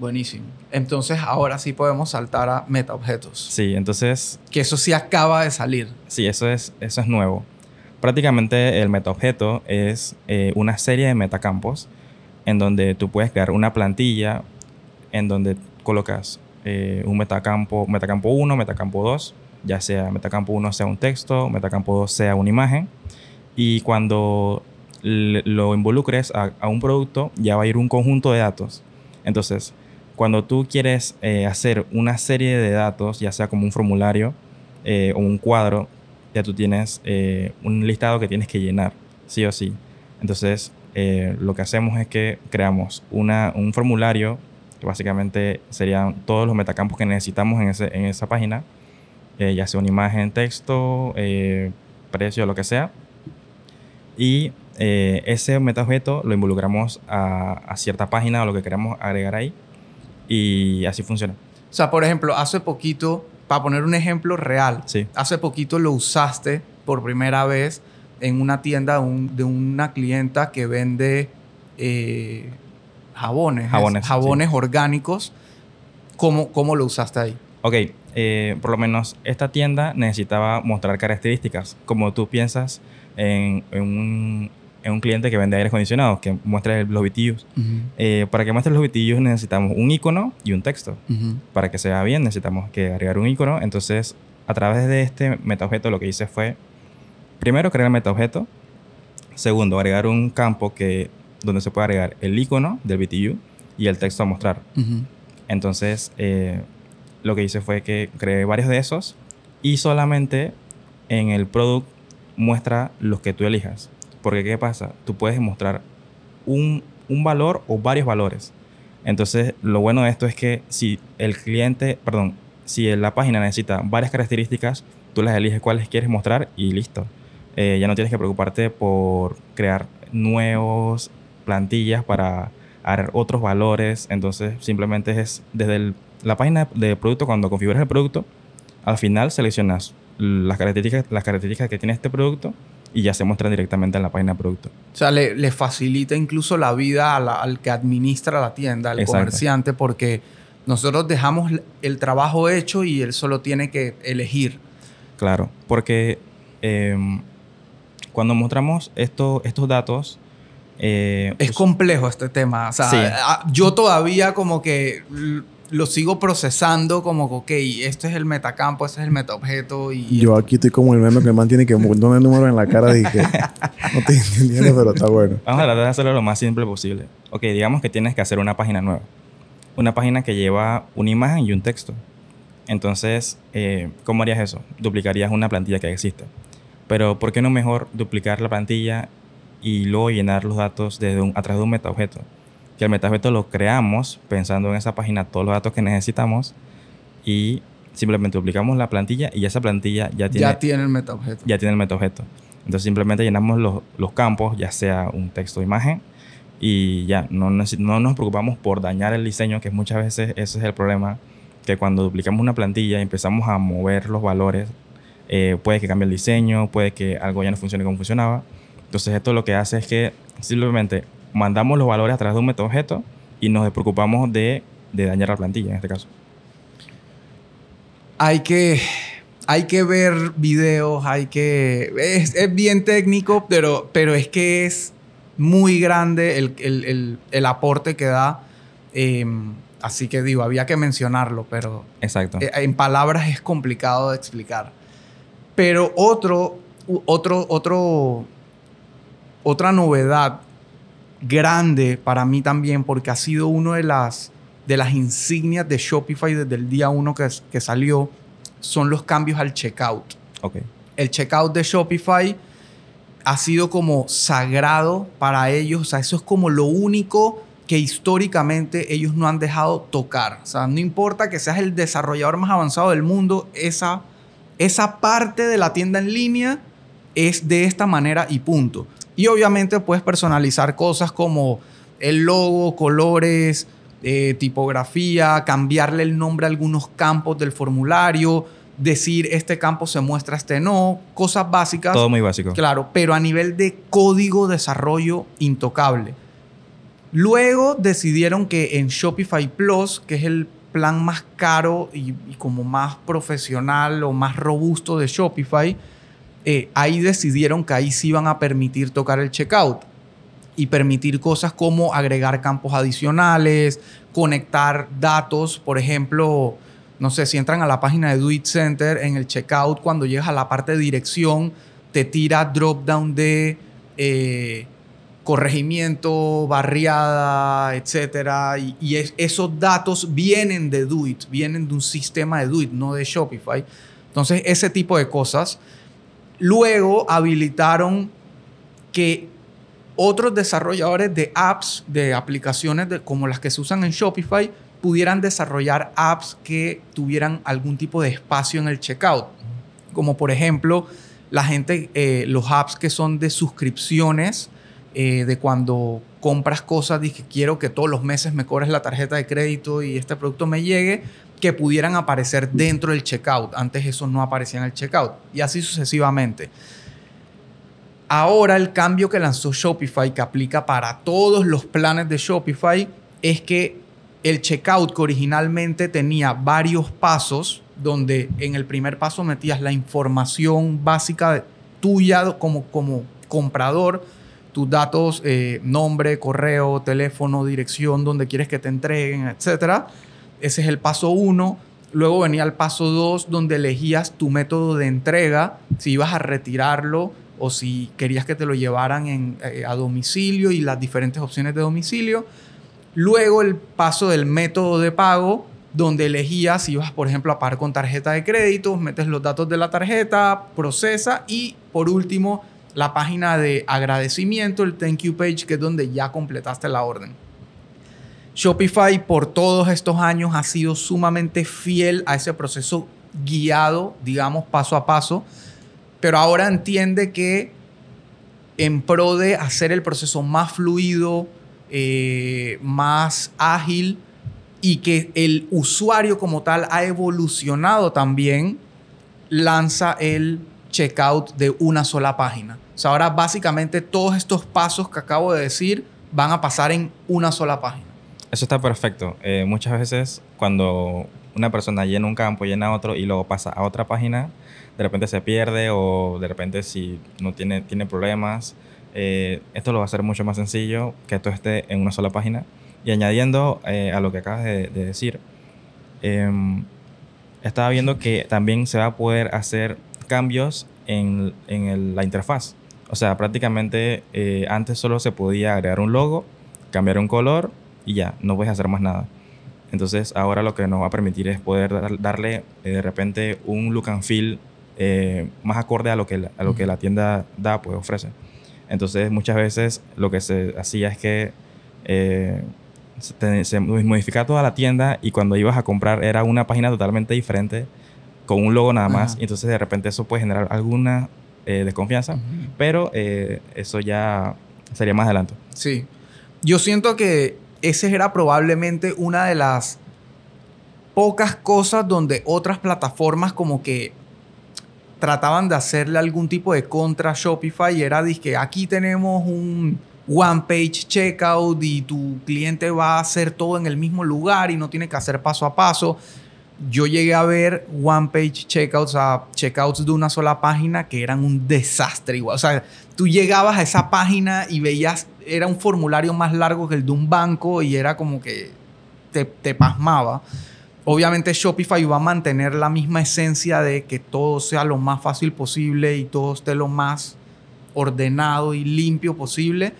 [0.00, 0.44] Buenísimo.
[0.72, 3.38] Entonces ahora sí podemos saltar a meta objetos.
[3.50, 4.40] Sí, entonces...
[4.50, 5.86] Que eso sí acaba de salir.
[6.08, 7.44] Sí, eso es, eso es nuevo.
[8.00, 11.88] Prácticamente el metaobjeto es eh, una serie de metacampos
[12.44, 14.42] en donde tú puedes crear una plantilla
[15.12, 20.86] en donde colocas eh, un metacampo, metacampo 1, metacampo 2, ya sea metacampo 1 sea
[20.86, 22.88] un texto, metacampo 2 sea una imagen,
[23.54, 24.62] y cuando
[25.02, 28.82] lo involucres a, un producto, ya va a ir un conjunto de datos.
[29.24, 29.74] Entonces,
[30.14, 34.32] cuando tú quieres eh, hacer una serie de datos, ya sea como un formulario
[35.14, 35.88] o un cuadro,
[36.34, 38.92] ya tú tienes eh, un listado que tienes que llenar,
[39.26, 39.72] sí o sí.
[40.20, 44.38] Entonces, eh, lo que hacemos es que creamos una, un formulario,
[44.82, 48.64] que básicamente serían todos los metacampos que necesitamos en, ese, en esa página,
[49.38, 51.14] eh, ya sea una imagen, texto,
[52.10, 52.90] precio, lo que sea.
[54.18, 59.54] Y ese metaobjeto lo involucramos a, a cierta página o lo que queremos agregar ahí.
[60.26, 61.34] Y así funciona.
[61.70, 64.82] O sea, por ejemplo, hace poquito para poner un ejemplo real,
[65.14, 67.82] hace poquito lo usaste por primera vez
[68.20, 71.28] en una tienda de, una clienta que vende
[71.76, 72.50] eh,
[73.14, 75.32] jabones, jabones, jabones orgánicos.
[76.16, 77.36] ¿Cómo, ¿Cómo, lo usaste ahí?
[77.62, 77.74] Ok,
[78.14, 82.80] eh, por lo menos esta tienda necesitaba mostrar características, como tú piensas
[83.16, 84.50] en un,
[84.84, 87.46] en un cliente que vende aire acondicionado, que muestre los BTUs.
[87.98, 90.96] Eh, para que muestre los BTUs necesitamos un icono y un texto.
[91.52, 93.60] Para que se vea bien necesitamos que agregar un icono.
[93.60, 96.56] Entonces, a través de este metaobjeto lo que hice fue,
[97.38, 98.46] primero, crear el metaobjeto.
[99.34, 101.10] Segundo, agregar un campo que,
[101.44, 103.38] donde se puede agregar el icono del BTU
[103.78, 104.60] y el texto a mostrar.
[105.48, 106.60] Entonces, eh,
[107.22, 109.16] lo que hice fue que creé varios de esos
[109.62, 110.52] y solamente
[111.08, 111.86] en el product
[112.36, 113.90] muestra los que tú elijas.
[114.22, 114.92] Porque ¿qué pasa?
[115.04, 115.82] Tú puedes mostrar
[116.46, 118.52] un, valor o varios valores.
[119.04, 123.82] Entonces, lo bueno de esto es que si el cliente, perdón, si la página necesita
[123.84, 127.06] varias características, tú las eliges cuáles quieres mostrar y listo.
[127.56, 131.10] Eh, ya no tienes que preocuparte por crear nuevos
[131.44, 132.50] plantillas para
[132.82, 134.06] agregar otros valores.
[134.10, 138.24] Entonces, simplemente es desde la página de producto, cuando configuras el producto,
[138.84, 142.54] al final seleccionas las características, las características que tiene este producto
[142.94, 144.68] y ya se muestran directamente en la página de producto.
[144.92, 150.20] O sea, le, facilita incluso la vida al que administra la tienda, al comerciante, porque
[150.66, 154.58] nosotros dejamos el trabajo hecho y él solo tiene que elegir.
[155.16, 156.18] Claro, porque
[156.60, 157.22] em,
[158.12, 160.18] cuando mostramos esto, estos datos...
[160.84, 162.68] Eh, es complejo este tema.
[162.68, 165.04] O sea, yo todavía como que
[165.70, 170.18] lo sigo procesando como, ok, este es el metacampo, este es el metaobjeto y...
[170.18, 172.56] Yo aquí estoy como el meme que el man tiene que poner el número en
[172.56, 175.36] la cara y que no estoy entendiendo, pero está bueno.
[175.46, 177.06] Vamos a tratar de hacerlo lo más simple posible.
[177.30, 179.02] Ok, digamos que tienes que hacer una página nueva.
[179.76, 181.94] Una página que lleva una imagen y un texto.
[182.66, 184.60] Entonces, eh, ¿cómo harías eso?
[184.80, 186.24] Duplicarías una plantilla que existe.
[186.88, 189.08] Pero, ¿por qué no mejor duplicar la plantilla
[189.62, 192.20] y luego llenar los datos desde un, a través de un metaobjeto?
[192.78, 196.54] que el metaobjeto lo creamos pensando en esa página todos los datos que necesitamos
[197.24, 201.42] y simplemente duplicamos la plantilla y esa plantilla ya tiene, ya tiene el metaobjeto.
[201.46, 202.24] Ya tiene el metaobjeto.
[202.64, 206.00] Entonces simplemente llenamos los, los campos, ya sea un texto o imagen,
[206.60, 210.64] y ya no, no nos preocupamos por dañar el diseño, que muchas veces ese es
[210.64, 211.18] el problema,
[211.66, 214.68] que cuando duplicamos una plantilla y empezamos a mover los valores,
[215.28, 218.42] eh, puede que cambie el diseño, puede que algo ya no funcione como funcionaba.
[218.92, 222.44] Entonces esto lo que hace es que simplemente mandamos los valores a través de un
[222.44, 223.02] método objeto
[223.40, 226.06] y nos preocupamos de, dañar la plantilla en este caso.
[228.18, 228.82] Hay que,
[229.46, 231.90] hay que ver videos, hay que...
[231.96, 234.92] Es, bien técnico, pero, pero es que es
[235.38, 238.42] muy grande el, aporte que da.
[238.92, 241.86] Em, así que digo, había que mencionarlo, pero...
[242.02, 242.36] Exacto.
[242.42, 244.70] Eh, en palabras es complicado de explicar.
[245.54, 246.58] Pero otro,
[247.06, 248.26] otro, otro,
[249.42, 250.40] otra novedad
[251.20, 254.32] grande para mí también porque ha sido uno de las,
[254.66, 258.10] de las insignias de Shopify desde el día uno que, que salió,
[258.60, 260.04] son los cambios al checkout.
[260.40, 260.62] Okay.
[260.96, 262.36] El checkout de Shopify
[263.24, 268.92] ha sido como sagrado para ellos, o sea, eso es como lo único que históricamente
[268.92, 270.40] ellos no han dejado tocar.
[270.42, 274.02] O sea, no importa que seas el desarrollador más avanzado del mundo, esa,
[274.58, 276.58] esa parte de la tienda en línea
[277.14, 278.86] es de esta manera y punto.
[279.16, 281.60] Y obviamente puedes personalizar cosas como
[282.00, 283.66] el logo, colores,
[284.02, 288.46] eh, tipografía, cambiarle el nombre a algunos campos del formulario,
[288.76, 291.92] decir este campo se muestra, este no, cosas básicas.
[291.92, 292.52] Todo muy básico.
[292.52, 296.14] Claro, pero a nivel de código desarrollo intocable.
[297.12, 302.96] Luego decidieron que en Shopify Plus, que es el plan más caro y como más
[303.06, 305.76] profesional o más robusto de Shopify,
[306.44, 309.82] eh, ahí decidieron que ahí sí iban a permitir tocar el checkout
[310.56, 313.80] y permitir cosas como agregar campos adicionales,
[314.12, 316.56] conectar datos, por ejemplo,
[316.98, 320.06] no sé, si entran a la página de Do It Center, en el checkout, cuando
[320.06, 321.52] llegas a la parte de dirección,
[321.90, 323.58] te tira drop down de
[323.96, 324.66] eh,
[325.24, 328.56] corregimiento, barriada, etcétera.
[328.58, 332.94] Y, esos datos vienen de Do It, vienen de un sistema de Do It, no
[332.94, 333.64] de Shopify.
[334.08, 335.58] Entonces, ese tipo de cosas.
[336.42, 338.10] Luego habilitaron
[338.90, 339.28] que
[339.94, 345.92] otros desarrolladores de apps, de aplicaciones como las que se usan en Shopify, pudieran desarrollar
[345.94, 349.26] apps que tuvieran algún tipo de espacio en el checkout.
[349.92, 350.88] Como por ejemplo,
[351.30, 354.50] la gente, eh, los apps que son de suscripciones,
[354.94, 359.14] eh, de cuando compras cosas, que quiero que todos los meses me cobres la tarjeta
[359.14, 361.04] de crédito y este producto me llegue,
[361.42, 363.52] que pudieran aparecer dentro del checkout.
[363.56, 365.14] Antes eso no aparecía en el checkout.
[365.34, 366.48] Y así sucesivamente.
[368.06, 372.88] Ahora el cambio que lanzó Shopify, que aplica para todos los planes de Shopify,
[373.22, 373.80] es que
[374.22, 380.84] el checkout que originalmente tenía varios pasos, donde en el primer paso metías la información
[380.84, 381.44] básica
[381.80, 384.06] tuya como, como comprador,
[384.52, 389.86] tus datos, eh, nombre, correo, teléfono, dirección, donde quieres que te entreguen, etc.
[390.42, 391.56] Ese es el paso uno.
[391.92, 397.12] Luego venía el paso dos, donde elegías tu método de entrega, si ibas a retirarlo
[397.38, 401.60] o si querías que te lo llevaran eh, a domicilio y las diferentes opciones de
[401.60, 402.26] domicilio.
[402.94, 407.58] Luego el paso del método de pago, donde elegías si ibas, por ejemplo, a pagar
[407.58, 412.94] con tarjeta de crédito, metes los datos de la tarjeta, procesa y por último la
[412.94, 417.14] página de agradecimiento, el thank you page, que es donde ya completaste la orden.
[418.34, 422.86] Shopify por todos estos años ha sido sumamente fiel a ese proceso
[423.24, 425.24] guiado, digamos, paso a paso
[426.02, 427.52] pero ahora entiende que
[428.58, 431.28] en pro de hacer el proceso más fluido,
[431.70, 434.00] eh, más ágil
[434.60, 438.58] y que el usuario como tal ha evolucionado también,
[439.28, 442.58] lanza el checkout de una sola página.
[442.74, 446.90] O sea, ahora básicamente todos estos pasos que acabo de decir van a pasar en
[447.06, 447.91] una sola página.
[448.32, 449.14] Eso está perfecto.
[449.22, 451.06] Eh, muchas veces cuando
[451.36, 454.30] una persona llena un campo, llena otro y luego pasa a otra página,
[454.78, 458.56] de repente se pierde o de repente si no tiene, tiene problemas.
[458.94, 462.08] Eh, esto lo va a hacer mucho más sencillo que esto esté en una sola
[462.08, 462.44] página.
[462.86, 465.20] Y añadiendo eh, a lo que acabas de, decir,
[466.00, 466.64] em,
[467.42, 469.76] estaba viendo que también se va a poder hacer
[470.08, 472.54] cambios en, en la interfaz.
[472.88, 476.24] O sea, prácticamente eh, antes solo se podía agregar un logo,
[476.70, 477.50] cambiar un color
[477.84, 479.06] y ya, no puedes hacer más nada.
[479.72, 483.88] Entonces ahora lo que nos va a permitir es poder darle de repente un look
[483.88, 484.38] and feel
[484.78, 488.08] eh, más acorde a lo, que la, a lo que la tienda da, pues ofrece.
[488.68, 491.32] Entonces, muchas veces lo que se hacía es que
[491.84, 492.42] eh,
[492.98, 497.66] se, modificaba toda la tienda y cuando ibas a comprar era una página totalmente diferente
[498.24, 499.16] con un logo nada más.
[499.18, 501.10] Y entonces, de repente, eso puede generar alguna
[501.44, 502.18] eh, desconfianza,
[502.56, 504.36] pero eso ya
[504.72, 505.34] sería más adelante.
[505.54, 505.84] Sí.
[506.42, 509.78] Yo siento que ese era probablemente una de las
[510.94, 513.92] pocas cosas donde otras plataformas como que
[514.98, 520.42] trataban de hacerle algún tipo de contra Shopify y era que aquí tenemos un one
[520.46, 524.68] page checkout y tu cliente va a hacer todo en el mismo lugar y no
[524.68, 525.96] tiene que hacer paso a paso.
[526.70, 531.24] Yo llegué a ver one page checkouts, a checkouts de una sola página que eran
[531.24, 532.36] un desastre igual.
[532.36, 532.62] O sea,
[532.94, 536.92] tú llegabas a esa página y veías, era un formulario más largo que el de
[536.92, 538.50] un banco y era como que
[539.12, 540.22] te, te pasmaba.
[540.84, 545.32] Obviamente Shopify va a mantener la misma esencia de que todo sea lo más fácil
[545.32, 547.16] posible y todo esté lo más
[547.74, 549.72] ordenado y limpio posible,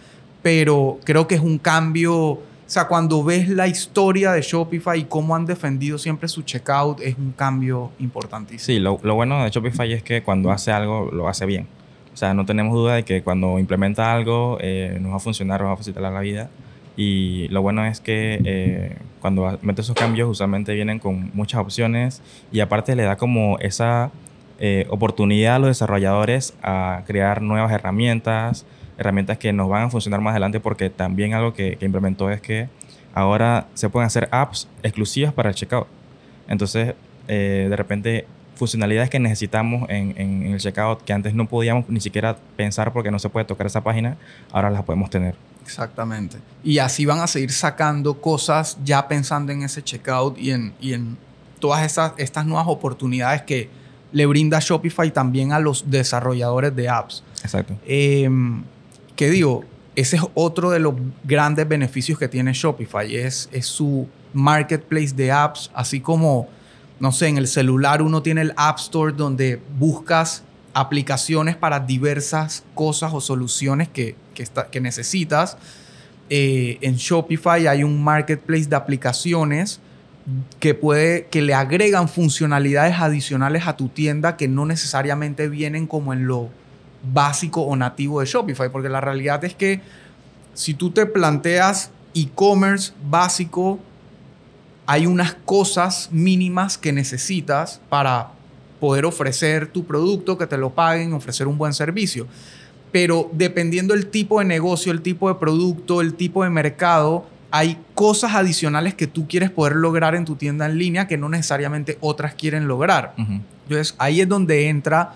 [0.43, 5.05] pero creo que es un cambio, o sea, cuando ves la historia de Shopify y
[5.05, 8.65] cómo han defendido siempre su checkout, es un cambio importantísimo.
[8.65, 11.67] Sí, lo, bueno de Shopify es que cuando hace algo, lo hace bien.
[12.13, 15.61] O sea, no tenemos duda de que cuando implementa algo, eh, nos va a funcionar,
[15.61, 16.51] nos va a facilitar la vida.
[16.97, 22.23] Y lo bueno es que eh, cuando metes esos cambios usualmente vienen con muchas opciones
[22.51, 24.11] y aparte le da como esa
[24.59, 28.67] eh, oportunidad a los desarrolladores a crear nuevas herramientas,
[28.99, 32.69] herramientas que nos van a funcionar más adelante porque también algo que, implementó es que
[33.15, 35.87] ahora se pueden hacer apps exclusivas para el checkout.
[36.47, 36.95] Entonces,
[37.29, 42.01] eh, de repente, funcionalidades que necesitamos en, en, el checkout que antes no podíamos ni
[42.01, 44.17] siquiera pensar porque no se puede tocar esa página,
[44.51, 45.35] ahora las podemos tener.
[45.63, 46.39] Exactamente.
[46.63, 50.93] Y así van a seguir sacando cosas ya pensando en ese checkout y en, y
[50.93, 51.17] en
[51.61, 53.71] todas esas, estas nuevas oportunidades que
[54.13, 57.23] le brinda Shopify también a los desarrolladores de apps.
[57.43, 57.77] Exacto.
[57.87, 58.29] Eh,
[59.17, 59.65] ¿Qué digo?
[59.95, 60.95] Ese es otro de los
[61.25, 63.15] grandes beneficios que tiene Shopify.
[63.15, 66.49] Es, es su marketplace de apps, así como,
[67.03, 72.63] no sé, en el celular uno tiene el App Store donde buscas aplicaciones para diversas
[72.77, 74.15] cosas o soluciones que,
[74.71, 75.59] que, necesitas.
[76.31, 79.81] Eh, en Shopify hay un marketplace de aplicaciones
[80.61, 86.13] que puede que le agregan funcionalidades adicionales a tu tienda que no necesariamente vienen como
[86.13, 86.51] en lo
[87.13, 89.81] básico o nativo de Shopify, porque la realidad es que
[90.55, 93.81] si tú te planteas e-commerce básico,
[94.87, 98.33] hay unas cosas mínimas que necesitas para
[98.81, 102.27] poder ofrecer tu producto, que te lo paguen, ofrecer un buen servicio.
[102.91, 107.79] Pero dependiendo del tipo de negocio, el tipo de producto, el tipo de mercado, hay
[107.95, 111.99] cosas adicionales que tú quieres poder lograr en tu tienda en línea que no necesariamente
[112.01, 113.15] otras quieren lograr.
[113.17, 115.15] Entonces ahí es donde entra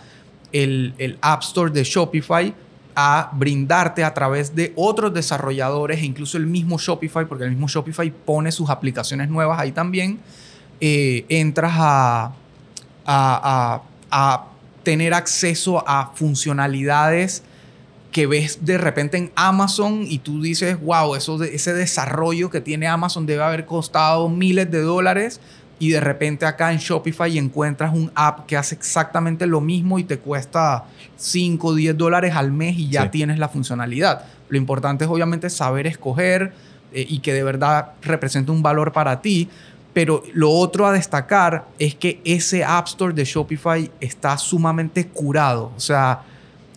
[0.53, 2.55] el, el App Store de Shopify
[2.99, 7.69] a brindarte a través de otros desarrolladores e incluso el mismo Shopify, porque el mismo
[7.69, 10.19] Shopify pone sus aplicaciones nuevas ahí también,
[10.81, 12.33] eh, entras a,
[13.05, 14.45] a, a-
[14.83, 17.43] tener acceso a funcionalidades
[18.13, 22.87] que ves de repente en Amazon y tú dices, wow, eso ese desarrollo que tiene
[22.87, 25.41] Amazon debe haber costado miles de dólares
[25.79, 30.05] y de repente acá en Shopify encuentras un app que hace exactamente lo mismo y
[30.05, 30.85] te cuesta
[31.17, 33.09] 5 o 10 dólares al mes y ya Sí.
[33.11, 34.25] tienes la funcionalidad.
[34.49, 36.53] Lo importante es obviamente saber escoger
[36.93, 39.49] eh, y que de verdad represente un valor para ti.
[39.93, 45.73] Pero lo otro a destacar es que ese App Store de Shopify está sumamente curado.
[45.77, 46.21] O sea,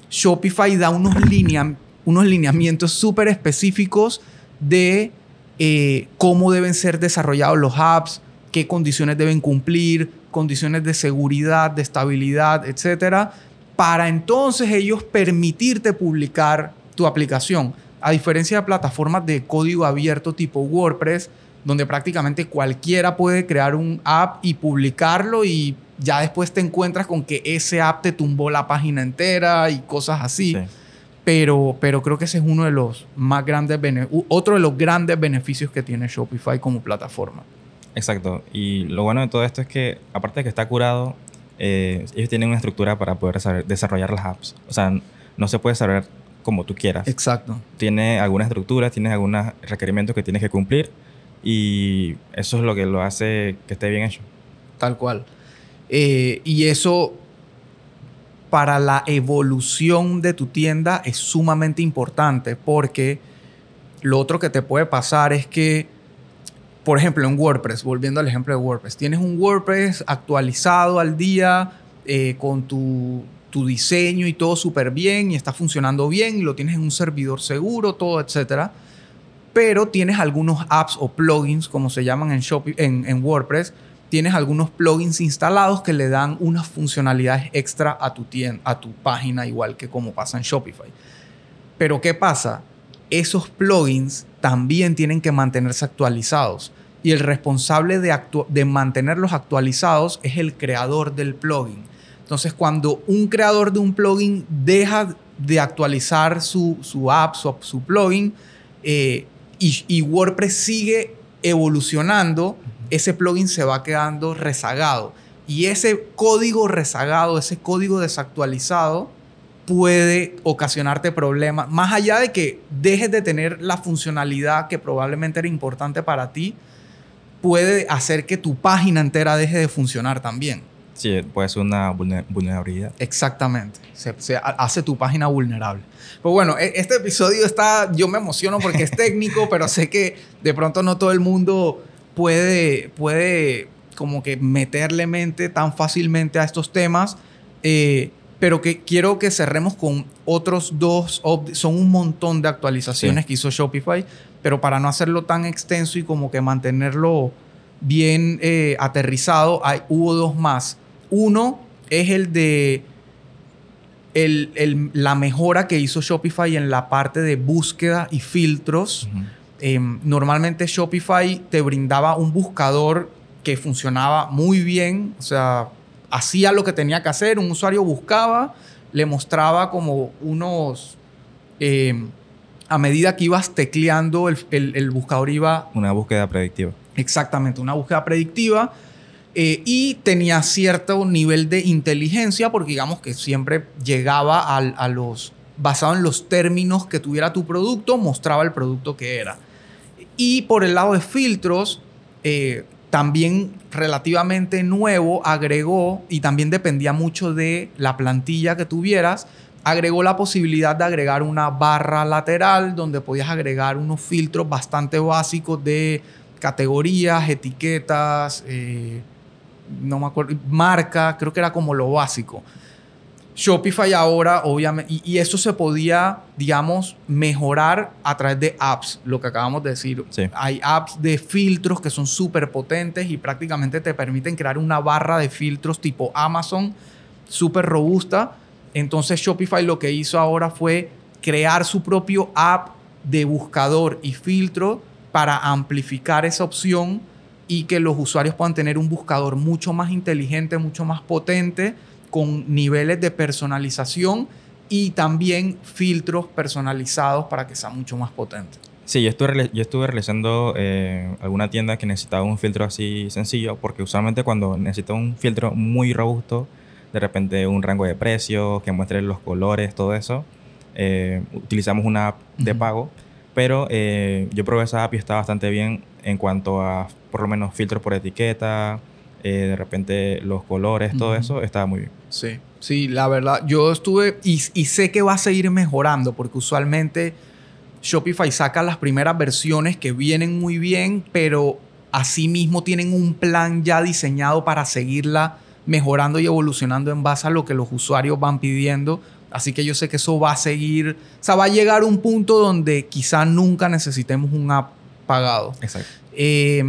[0.10, 1.76] Shopify da unos, linea-
[2.06, 4.22] unos lineamientos súper específicos
[4.60, 5.12] de
[5.60, 8.22] eh, cómo deben ser desarrollados los apps,
[8.52, 13.34] qué condiciones deben cumplir, condiciones de seguridad, de estabilidad, etcétera,
[13.76, 17.74] para entonces ellos permitirte publicar tu aplicación.
[18.02, 21.30] A diferencia de plataformas de código abierto tipo WordPress,
[21.64, 27.24] donde prácticamente cualquiera puede crear un app y publicarlo y ya después te encuentras con
[27.24, 30.54] que ese app te tumbó la página entera y cosas así.
[30.54, 30.62] Sí.
[31.26, 33.80] Pero, pero creo que ese es uno de los más grandes,
[34.30, 37.43] otro de los grandes beneficios que tiene Shopify como plataforma.
[38.00, 38.43] Exacto.
[38.52, 41.16] Y lo bueno de todo esto es que, aparte de que está curado,
[41.60, 44.56] eh, ellos tienen una estructura para poder desarroll- desarrollar las apps.
[44.68, 44.91] O sea,
[45.38, 46.06] no se puede desarrollar
[46.41, 47.08] como tú quieras.
[47.08, 47.60] Exacto.
[47.78, 50.89] Tiene algunas estructuras, tiene algunos requerimientos que tienes que cumplir
[51.43, 54.22] y eso es lo que lo hace que esté bien hecho.
[54.78, 55.26] Tal cual.
[55.89, 57.14] Eh, y eso
[58.50, 63.20] para la evolución de tu tienda es sumamente importante porque
[64.02, 65.88] lo otro que te puede pasar es que,
[66.90, 71.74] por ejemplo, en WordPress, volviendo al ejemplo de WordPress, tienes un WordPress actualizado al día
[72.04, 73.22] eh, con tu,
[73.52, 76.90] tu diseño y todo súper bien y está funcionando bien y lo tienes en un
[76.90, 78.72] servidor seguro, todo, etcétera
[79.54, 83.72] pero tienes algunos apps o plugins, como se llaman en, Shopi- en, WordPress,
[84.10, 88.94] tienes algunos plugins instalados que le dan unas funcionalidades extra a tu, tien- a tu
[88.94, 90.90] página, igual que como pasa en Shopify.
[91.78, 92.62] Pero ¿qué pasa?
[93.12, 96.72] Esos plugins también tienen que mantenerse actualizados.
[97.02, 98.18] Y el responsable de,
[98.50, 101.84] de mantenerlos actualizados es el creador del plugin.
[102.22, 107.82] Entonces, cuando un creador de un plugin deja de actualizar su, su app, su, su
[107.82, 108.34] plugin,
[108.84, 109.26] eh,
[109.58, 112.58] y, y WordPress sigue evolucionando,
[112.89, 115.14] ese plugin se va quedando rezagado.
[115.47, 119.10] Y ese código rezagado, ese código desactualizado,
[119.66, 121.70] puede ocasionarte problemas.
[121.70, 126.56] Más allá de que dejes de tener la funcionalidad que probablemente era importante para ti,
[127.42, 130.62] puede hacer que tu página entera deje de funcionar también.
[130.94, 132.92] Sí, puede ser una vulner- vulnerabilidad.
[133.00, 133.80] Exactamente.
[133.94, 135.82] Se, se ha- hace tu página vulnerable.
[136.22, 140.18] Pues bueno, e- este episodio está, yo me emociono porque es técnico, pero sé que
[140.44, 141.82] de pronto no todo el mundo
[142.16, 147.16] puede, puede como que meterle mente tan fácilmente a estos temas.
[147.64, 151.22] Eh, pero que quiero que cerremos con otros dos,
[151.54, 153.28] son un montón de actualizaciones Sí.
[153.28, 154.06] que hizo Shopify,
[154.42, 157.32] pero para no hacerlo tan extenso y como que mantenerlo
[157.82, 160.78] bien eh, aterrizado, hay, hubo dos más.
[161.10, 161.60] Uno
[161.90, 162.84] es el de
[164.14, 169.08] el- el- la mejora que hizo Shopify en la parte de búsqueda y filtros.
[169.62, 173.10] Em, normalmente Shopify te brindaba un buscador
[173.44, 175.68] que funcionaba muy bien, o sea,
[176.12, 178.53] hacía lo que tenía que hacer, un usuario buscaba,
[178.91, 180.97] le mostraba como unos,
[181.60, 182.10] em,
[182.68, 186.72] a medida que ibas tecleando, el, el- el buscador iba Una búsqueda predictiva.
[186.95, 188.74] exactamente una búsqueda predictiva
[189.36, 195.34] eh, y tenía cierto nivel de inteligencia porque digamos que siempre llegaba al- a, los,
[195.57, 199.38] basado en los términos que tuviera tu producto, mostraba el producto que era.
[200.18, 201.82] Y por el lado de filtros,
[202.24, 209.28] eh, también relativamente nuevo, agregó, y también dependía mucho de la plantilla que tuvieras,
[209.64, 215.64] agregó la posibilidad de agregar una barra lateral donde podías agregar unos filtros bastante básicos
[215.64, 216.02] de
[216.40, 219.02] categorías, etiquetas, eh,
[219.82, 222.42] no me acuerdo, marca, creo que era como lo básico.
[223.40, 229.22] Shopify ahora, obviamente, y, y eso se podía, digamos, mejorar a través de apps, lo
[229.22, 230.04] que acabamos de decir.
[230.10, 230.30] Sí.
[230.34, 235.18] Hay apps de filtros que son súper potentes y prácticamente te permiten crear una barra
[235.18, 236.76] de filtros tipo Amazon,
[237.30, 238.34] súper robusta.
[238.74, 242.72] Entonces Shopify lo que hizo ahora fue crear su propio app
[243.06, 244.82] de buscador y filtro
[245.14, 247.00] para amplificar esa opción
[247.48, 251.76] y que los usuarios puedan tener un buscador mucho más inteligente, mucho más potente,
[252.10, 254.28] con niveles de personalización
[254.70, 258.57] y también filtros personalizados para que sea mucho más potente.
[258.86, 263.55] Sí, yo estuve, yo estuve realizando eh, alguna tienda que necesitaba un filtro así sencillo,
[263.57, 266.47] porque usualmente cuando necesito un filtro muy robusto,
[266.91, 270.26] de repente un rango de precios, que muestre los colores, todo eso,
[270.76, 272.89] eh, utilizamos una app de pago,
[273.36, 277.28] pero eh, yo probé esa app y está bastante bien en cuanto a por lo
[277.28, 278.80] menos filtros por etiqueta,
[279.24, 281.91] eh, de repente los colores, todo eso estaba muy bien.
[282.10, 286.38] Sí, sí, la verdad, yo estuve y, y sé que va a seguir mejorando porque
[286.38, 287.14] usualmente
[287.82, 291.60] Shopify saca las primeras versiones que vienen muy bien, pero
[291.91, 297.45] asimismo tienen un plan ya diseñado para seguirla mejorando y evolucionando en base a lo
[297.45, 299.01] que los usuarios van pidiendo.
[299.32, 301.99] Así que yo sé que eso va a seguir, o sea, va a llegar un
[301.99, 304.72] punto donde quizá nunca necesitemos un app
[305.05, 305.53] pagado.
[305.62, 305.89] Exacto.
[306.14, 306.64] Eh,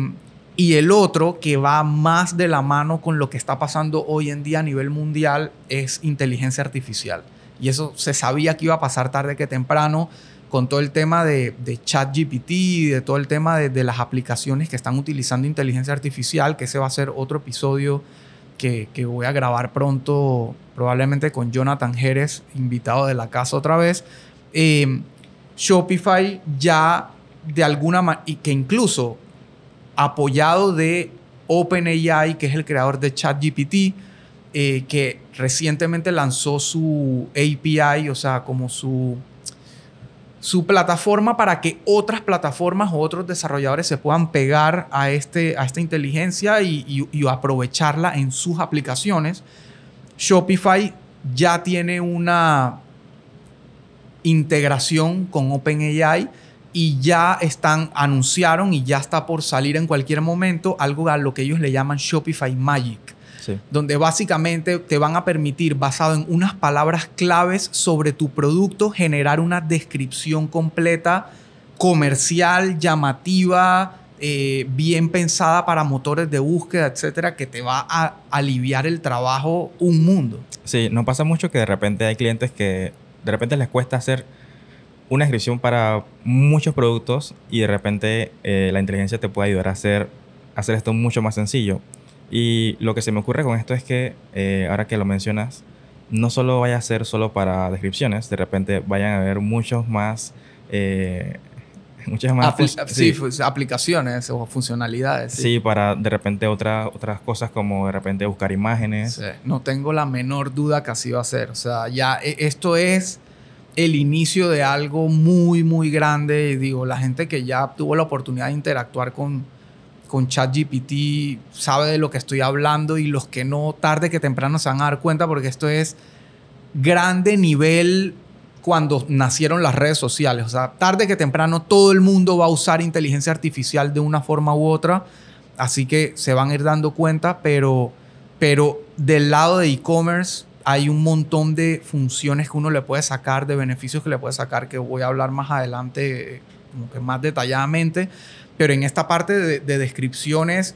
[0.61, 4.29] y el otro que va más de la mano con lo que está pasando hoy
[4.29, 7.23] en día a nivel mundial es inteligencia artificial.
[7.59, 10.11] Y eso se sabía que iba a pasar tarde que temprano
[10.51, 14.01] con todo el tema de, de ChatGPT y de todo el tema de, de las
[14.01, 18.03] aplicaciones que están utilizando inteligencia artificial, que ese va a ser otro episodio
[18.59, 23.79] que, que voy a grabar pronto, probablemente con Jonathan Jerez, invitado de la casa otra
[23.79, 24.05] vez.
[24.53, 25.01] Eh,
[25.57, 27.13] Shopify ya
[27.47, 29.17] de alguna manera, y que incluso
[30.05, 31.11] apoyado de
[31.47, 33.95] OpenAI, que es el creador de ChatGPT,
[34.55, 39.19] eh, que recientemente lanzó su API, o sea, como su,
[40.41, 45.65] su plataforma para que otras plataformas o otros desarrolladores se puedan pegar a, este, a
[45.65, 49.43] esta inteligencia y, aprovecharla en sus aplicaciones.
[50.17, 50.95] Shopify
[51.35, 52.81] ya tiene una
[54.23, 56.31] integración con OpenAI
[56.73, 61.35] y ya están, anunciaron y ya está por salir en cualquier momento algo a lo
[61.35, 62.99] que ellos le llaman Shopify Magic
[63.41, 63.59] Sí.
[63.71, 69.41] donde básicamente te van a permitir, basado en unas palabras claves sobre tu producto, generar
[69.41, 71.31] una descripción completa,
[71.79, 78.87] comercial, llamativa, eh, bien pensada para motores de búsqueda, etcétera, que te va a aliviar
[78.87, 80.39] el trabajo un mundo.
[80.65, 82.93] Sí, nos pasa mucho que de repente hay clientes que
[83.25, 84.27] de repente les cuesta hacer
[85.11, 89.73] una descripción para muchos productos y de repente eh, la inteligencia te puede ayudar a
[89.73, 90.09] hacer,
[90.57, 91.81] hacer esto mucho más sencillo.
[92.31, 95.65] Y lo que se me ocurre con esto es que, eh, ahora que lo mencionas,
[96.11, 100.33] no solo vaya a ser solo para descripciones, de repente vayan a haber muchos más...
[100.71, 101.39] eh,
[102.07, 102.55] muchas más...
[102.57, 105.33] Apli- fun- sí, aplicaciones o funcionalidades.
[105.33, 109.21] Sí, para de repente otra- otras cosas como de repente buscar imágenes.
[109.45, 111.51] No tengo la menor duda que así va a ser.
[111.51, 113.19] O sea, ya e- esto es
[113.85, 116.57] el inicio de algo muy, muy grande.
[116.57, 119.45] Digo, la gente que ya tuvo la oportunidad de interactuar con,
[120.07, 124.59] con ChatGPT sabe de lo que estoy hablando y los que no, tarde que temprano
[124.59, 125.97] se van a dar cuenta porque esto es
[126.75, 128.15] grande nivel
[128.63, 130.47] cuando nacieron las redes sociales.
[130.47, 134.21] O sea, tarde que temprano todo el mundo va a usar inteligencia artificial de una
[134.21, 135.05] forma u otra.
[135.57, 137.93] Así que se van a ir dando cuenta, pero,
[138.39, 143.47] pero del lado de e-commerce hay un montón de funciones que uno le puede sacar,
[143.47, 146.43] de beneficios que le puede sacar, que voy a hablar más adelante,
[146.73, 148.09] como que más detalladamente.
[148.57, 150.75] Pero en esta parte de, de descripciones,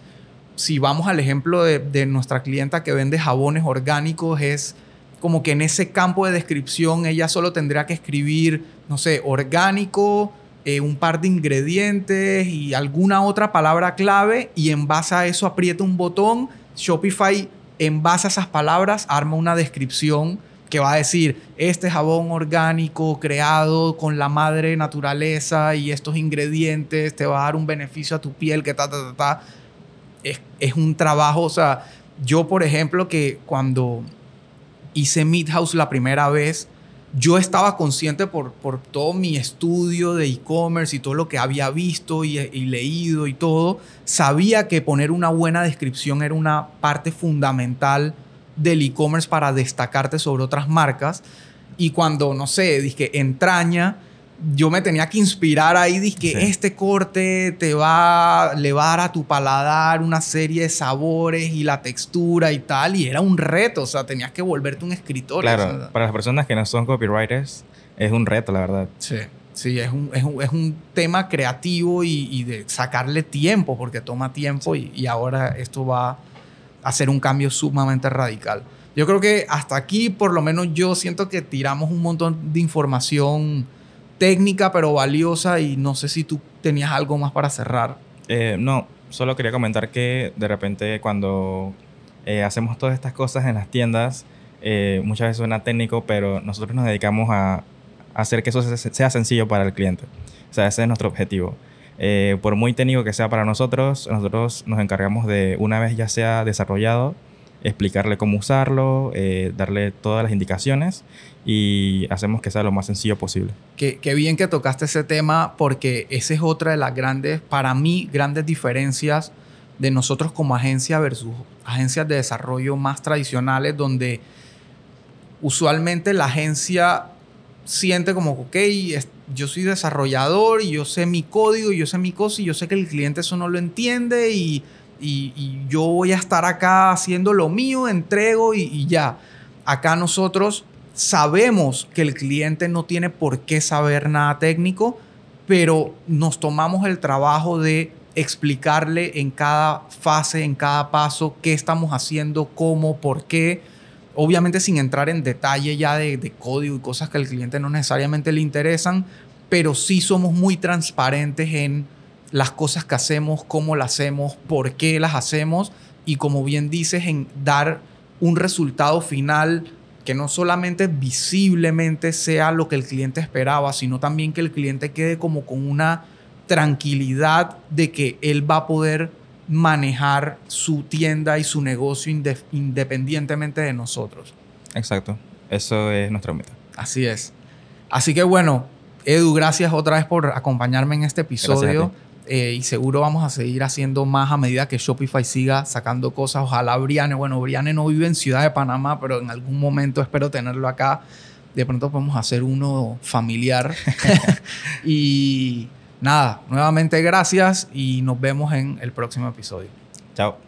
[0.56, 4.74] si vamos al ejemplo de, de nuestra clienta que vende jabones orgánicos, es
[5.20, 10.32] como que en ese campo de descripción ella solo tendría que escribir, no sé, orgánico,
[10.66, 15.46] eh, un par de ingredientes y alguna otra palabra clave y en base a eso
[15.46, 17.48] aprieta un botón, Shopify
[17.78, 20.38] en base a esas palabras arma una descripción
[20.70, 27.14] que va a decir, este jabón orgánico creado con la madre naturaleza y estos ingredientes
[27.14, 29.42] te va a dar un beneficio a tu piel que ta, ta, ta, ta.
[30.24, 31.84] es, es un trabajo, o sea,
[32.24, 34.02] yo por ejemplo que cuando
[34.94, 36.68] hice Midhouse la primera vez,
[37.16, 41.70] yo estaba consciente por, por todo mi estudio de e-commerce y todo lo que había
[41.70, 47.12] visto y, y, leído y todo, sabía que poner una buena descripción era una parte
[47.12, 48.14] fundamental
[48.56, 51.22] del e-commerce para destacarte sobre otras marcas.
[51.76, 53.98] Y cuando, no sé, dije, entraña,
[54.54, 59.12] yo me tenía que inspirar ahí, dije, que este corte te va, a dar a
[59.12, 63.82] tu paladar una serie de sabores y la textura y tal, y era un reto,
[63.82, 65.42] o sea, tenías que volverte un escritor.
[65.42, 67.64] Claro, o sea, para las personas que no son copywriters,
[67.96, 68.88] es un reto, la verdad.
[68.98, 69.18] Sí,
[69.52, 74.00] sí, es un, es un, es un tema creativo y, y, de sacarle tiempo, porque
[74.00, 74.90] toma tiempo sí.
[74.94, 76.18] y, y ahora esto va a
[76.82, 78.62] hacer un cambio sumamente radical.
[78.96, 82.60] Yo creo que hasta aquí, por lo menos yo siento que tiramos un montón de
[82.60, 83.66] información
[84.18, 87.98] técnica pero valiosa y no sé si tú tenías algo más para cerrar.
[88.28, 91.72] Eh, no, solo quería comentar que de repente cuando
[92.26, 94.24] eh, hacemos todas estas cosas en las tiendas,
[94.62, 97.64] eh, muchas veces suena técnico, pero nosotros nos dedicamos a
[98.14, 100.04] hacer que eso sea sencillo para el cliente.
[100.50, 101.54] O sea, ese es nuestro objetivo.
[102.42, 106.44] Por muy técnico que sea para nosotros, nosotros nos encargamos de, una vez ya sea
[106.44, 107.14] desarrollado,
[107.64, 111.02] explicarle cómo usarlo, eh, darle todas las indicaciones
[111.44, 113.52] y hacemos que sea lo más sencillo posible.
[113.76, 117.74] Qué, qué, bien que tocaste ese tema porque esa es otra de las grandes, para
[117.74, 119.32] mí, grandes diferencias
[119.78, 121.32] de nosotros como agencia versus
[121.64, 124.20] agencias de desarrollo más tradicionales donde
[125.42, 127.06] usualmente la agencia
[127.64, 128.56] siente como, ok,
[129.34, 132.68] yo soy desarrollador y yo sé mi código yo sé mi cosa y yo sé
[132.68, 134.62] que el cliente eso no lo entiende y
[135.04, 139.18] y, yo voy a estar acá haciendo lo mío, entrego y, y, ya.
[139.64, 144.98] Acá nosotros sabemos que el cliente no tiene por qué saber nada técnico,
[145.46, 151.92] pero nos tomamos el trabajo de explicarle en cada fase, en cada paso, qué estamos
[151.92, 153.62] haciendo, cómo, por qué.
[154.14, 157.68] Obviamente sin entrar en detalle ya de, de código y cosas que al cliente no
[157.68, 159.04] necesariamente le interesan,
[159.48, 161.86] pero sí somos muy transparentes en
[162.30, 165.72] las cosas que hacemos, cómo las hacemos, por qué las hacemos
[166.06, 167.80] y como bien dices, en dar
[168.20, 169.64] un resultado final
[170.04, 174.92] que no solamente visiblemente sea lo que el cliente esperaba, sino también que el cliente
[174.92, 176.04] quede como con una
[176.46, 179.10] tranquilidad de que él va a poder
[179.48, 182.12] manejar su tienda y su negocio
[182.52, 184.34] independientemente de nosotros.
[184.74, 185.18] Exacto,
[185.50, 186.52] eso es nuestra meta.
[186.76, 187.32] Así es.
[187.90, 188.66] Así que bueno,
[189.04, 191.92] Edu, gracias otra vez por acompañarme en este episodio.
[192.26, 196.44] Eh, y seguro vamos a seguir haciendo más a medida que Shopify siga sacando cosas.
[196.44, 200.30] Ojalá Briane, bueno, Briane no vive en Ciudad de Panamá, pero en algún momento espero
[200.30, 201.02] tenerlo acá.
[201.54, 203.74] De pronto podemos hacer uno familiar.
[204.84, 205.68] y
[206.00, 209.68] nada, nuevamente gracias y nos vemos en el próximo episodio.
[210.14, 210.43] Chao.